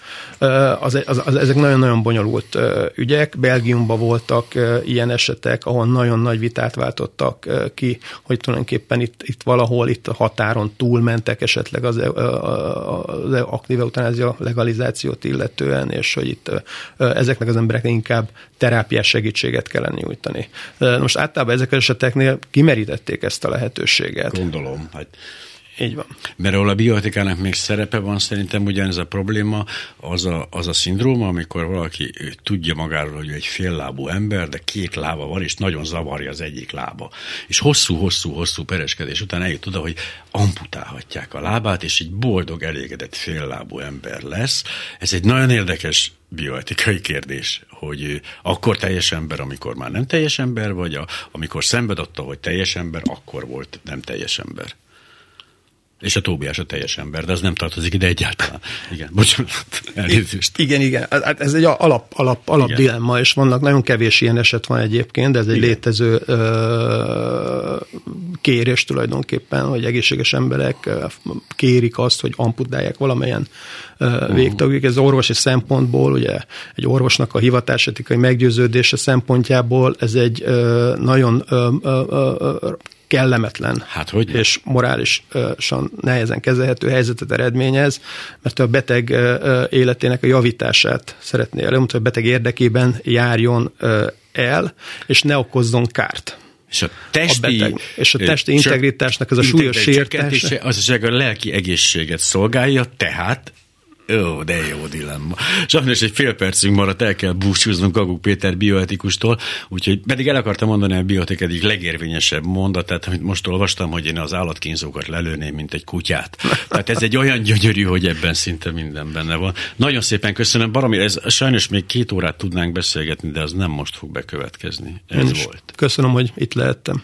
Az, 0.81 1.03
az, 1.07 1.23
az, 1.25 1.37
ezek 1.37 1.57
nagyon-nagyon 1.57 2.03
bonyolult 2.03 2.59
ügyek. 2.95 3.39
Belgiumban 3.39 3.99
voltak 3.99 4.47
ilyen 4.85 5.11
esetek, 5.11 5.67
ahol 5.67 5.87
nagyon 5.87 6.19
nagy 6.19 6.39
vitát 6.39 6.75
váltottak 6.75 7.47
ki, 7.75 7.99
hogy 8.23 8.39
tulajdonképpen 8.39 9.01
itt, 9.01 9.23
itt 9.25 9.43
valahol 9.43 9.89
itt 9.89 10.09
a 10.09 10.15
határon 10.15 10.73
túlmentek 10.77 11.41
esetleg 11.43 11.85
az, 11.85 11.97
az 11.97 13.33
aktív 13.33 13.81
eutanázia 13.81 14.35
legalizációt 14.39 15.25
illetően, 15.25 15.91
és 15.91 16.15
hogy 16.15 16.29
itt 16.29 16.51
ezeknek 16.97 17.49
az 17.49 17.57
embereknek 17.57 17.93
inkább 17.93 18.29
terápiás 18.61 19.09
segítséget 19.09 19.69
kellene 19.69 20.01
nyújtani. 20.01 20.49
Most 20.79 21.19
általában 21.19 21.55
ezek 21.55 21.73
az 21.73 21.79
eseteknél 21.79 22.39
kimerítették 22.51 23.23
ezt 23.23 23.45
a 23.45 23.49
lehetőséget. 23.49 24.39
Gondolom. 24.39 24.89
Hát 24.93 25.07
így 25.81 25.95
van. 25.95 26.07
Mert 26.37 26.55
ahol 26.55 26.69
a 26.69 26.75
biotikának 26.75 27.39
még 27.39 27.55
szerepe 27.55 27.99
van, 27.99 28.19
szerintem 28.19 28.65
ugyanez 28.65 28.97
a 28.97 29.07
probléma, 29.07 29.65
az 29.97 30.25
a, 30.25 30.47
az 30.51 30.67
a 30.67 30.73
szindróma, 30.73 31.29
amikor 31.29 31.67
valaki 31.67 32.13
tudja 32.43 32.75
magáról, 32.75 33.17
hogy 33.17 33.31
egy 33.31 33.45
féllábú 33.45 34.09
ember, 34.09 34.49
de 34.49 34.59
két 34.65 34.95
lába 34.95 35.27
van, 35.27 35.43
és 35.43 35.55
nagyon 35.55 35.85
zavarja 35.85 36.31
az 36.31 36.41
egyik 36.41 36.71
lába. 36.71 37.11
És 37.47 37.59
hosszú-hosszú-hosszú 37.59 38.65
pereskedés 38.65 39.21
után 39.21 39.43
eljut 39.43 39.67
oda, 39.67 39.79
hogy 39.79 39.95
amputálhatják 40.31 41.35
a 41.35 41.41
lábát, 41.41 41.83
és 41.83 42.01
egy 42.01 42.11
boldog, 42.11 42.63
elégedett 42.63 43.17
féllábú 43.17 43.79
ember 43.79 44.23
lesz. 44.23 44.65
Ez 44.99 45.13
egy 45.13 45.25
nagyon 45.25 45.51
érdekes 45.51 46.13
bioetikai 46.29 47.01
kérdés, 47.01 47.63
hogy 47.69 48.21
akkor 48.43 48.77
teljes 48.77 49.13
ember, 49.13 49.41
amikor 49.41 49.75
már 49.75 49.91
nem 49.91 50.07
teljes 50.07 50.39
ember, 50.39 50.73
vagy 50.73 50.95
a, 50.95 51.07
amikor 51.31 51.65
szenved 51.65 51.99
attól, 51.99 52.27
hogy 52.27 52.39
teljes 52.39 52.77
ember, 52.77 53.03
akkor 53.05 53.47
volt 53.47 53.81
nem 53.85 54.01
teljes 54.01 54.39
ember. 54.39 54.75
És 56.01 56.17
a 56.17 56.21
Tóbiás 56.21 56.59
a 56.59 56.65
teljes 56.65 56.99
ember, 56.99 57.25
de 57.25 57.33
az 57.33 57.41
nem 57.41 57.55
tartozik 57.55 57.95
ide 57.95 58.07
egyáltalán. 58.07 58.61
Igen, 58.93 59.09
bocsánat, 59.13 59.53
elnézést. 59.95 60.59
Igen, 60.59 60.81
igen. 60.81 61.07
Hát 61.11 61.41
ez 61.41 61.55
egy 61.55 61.65
alap, 61.65 62.13
alap, 62.17 62.49
alap 62.49 62.69
igen. 62.69 62.81
dilemma, 62.81 63.19
és 63.19 63.33
vannak 63.33 63.61
nagyon 63.61 63.83
kevés 63.83 64.21
ilyen 64.21 64.39
eset 64.39 64.67
van 64.67 64.79
egyébként, 64.79 65.33
de 65.33 65.39
ez 65.39 65.47
egy 65.47 65.57
igen. 65.57 65.69
létező 65.69 66.21
ö, 66.25 67.77
kérés 68.41 68.85
tulajdonképpen, 68.85 69.67
hogy 69.67 69.85
egészséges 69.85 70.33
emberek 70.33 70.91
kérik 71.57 71.99
azt, 71.99 72.21
hogy 72.21 72.33
amputálják 72.37 72.99
valamelyen 72.99 73.49
uh-huh. 73.99 74.35
végtagjuk. 74.35 74.85
Ez 74.85 74.99
orvosi 74.99 75.35
szempontból, 75.35 76.13
ugye 76.13 76.39
egy 76.75 76.87
orvosnak 76.87 77.35
a 77.35 77.39
hivatásetikai 77.39 78.17
meggyőződése 78.17 78.97
szempontjából 78.97 79.95
ez 79.99 80.15
egy 80.15 80.43
ö, 80.45 80.95
nagyon 80.99 81.45
ö, 81.49 81.69
ö, 81.83 82.03
ö, 82.09 82.73
kellemetlen 83.11 83.85
hát, 83.89 84.11
hogy? 84.11 84.31
és 84.31 84.61
morálisan 84.65 85.93
nehezen 86.01 86.41
kezelhető 86.41 86.89
helyzetet 86.89 87.33
eredményez, 87.33 88.01
mert 88.43 88.59
a 88.59 88.67
beteg 88.67 89.11
életének 89.71 90.23
a 90.23 90.27
javítását 90.27 91.17
szeretné 91.19 91.63
elő, 91.63 91.77
hogy 91.77 91.91
a 91.93 91.99
beteg 91.99 92.25
érdekében 92.25 92.97
járjon 93.03 93.73
el, 94.33 94.75
és 95.07 95.23
ne 95.23 95.39
okozzon 95.39 95.87
kárt. 95.87 96.39
És 96.71 96.83
a 96.83 96.91
testi, 97.11 97.47
a 97.47 97.51
beteg, 97.51 97.81
és 97.97 98.15
a 98.15 98.19
testi 98.19 98.53
integritásnak 98.53 99.31
ez 99.31 99.39
a 99.39 99.43
súlyos 99.43 99.77
sértése. 99.77 100.61
Az 100.63 100.89
a 101.03 101.11
lelki 101.11 101.53
egészséget 101.53 102.19
szolgálja, 102.19 102.85
tehát 102.97 103.53
Ó, 104.11 104.43
de 104.43 104.57
jó 104.57 104.87
dilemma. 104.87 105.35
Sajnos 105.67 106.03
egy 106.03 106.11
fél 106.15 106.35
percünk 106.35 106.77
maradt, 106.77 107.03
el 107.03 107.15
kell 107.15 107.33
búcsúznunk 107.33 107.95
Gaguk 107.95 108.21
Péter 108.21 108.57
bioetikustól, 108.57 109.39
úgyhogy 109.69 110.01
pedig 110.07 110.29
el 110.29 110.37
akartam 110.37 110.69
mondani 110.69 110.97
a 110.97 111.03
bioetik 111.03 111.41
egyik 111.41 111.63
legérvényesebb 111.63 112.47
mondatát, 112.47 113.07
amit 113.07 113.23
most 113.23 113.47
olvastam, 113.47 113.91
hogy 113.91 114.07
én 114.07 114.19
az 114.19 114.35
állatkínzókat 114.35 115.09
lelőném, 115.09 115.55
mint 115.55 115.75
egy 115.75 115.85
kutyát. 115.85 116.37
Tehát 116.69 116.89
ez 116.89 117.03
egy 117.03 117.17
olyan 117.17 117.43
gyönyörű, 117.43 117.83
hogy 117.83 118.07
ebben 118.07 118.35
szinte 118.35 118.71
minden 118.71 119.13
benne 119.13 119.35
van. 119.35 119.55
Nagyon 119.77 120.01
szépen 120.01 120.35
köszönöm, 120.35 120.73
Baromi, 120.73 120.99
ez 120.99 121.33
sajnos 121.33 121.69
még 121.69 121.87
két 121.87 122.13
órát 122.13 122.37
tudnánk 122.37 122.73
beszélgetni, 122.73 123.31
de 123.31 123.41
az 123.41 123.53
nem 123.53 123.71
most 123.71 123.97
fog 123.97 124.11
bekövetkezni. 124.11 125.03
Ez 125.09 125.45
volt. 125.45 125.63
Köszönöm, 125.77 126.11
hogy 126.11 126.33
itt 126.37 126.55
lehettem. 126.55 127.03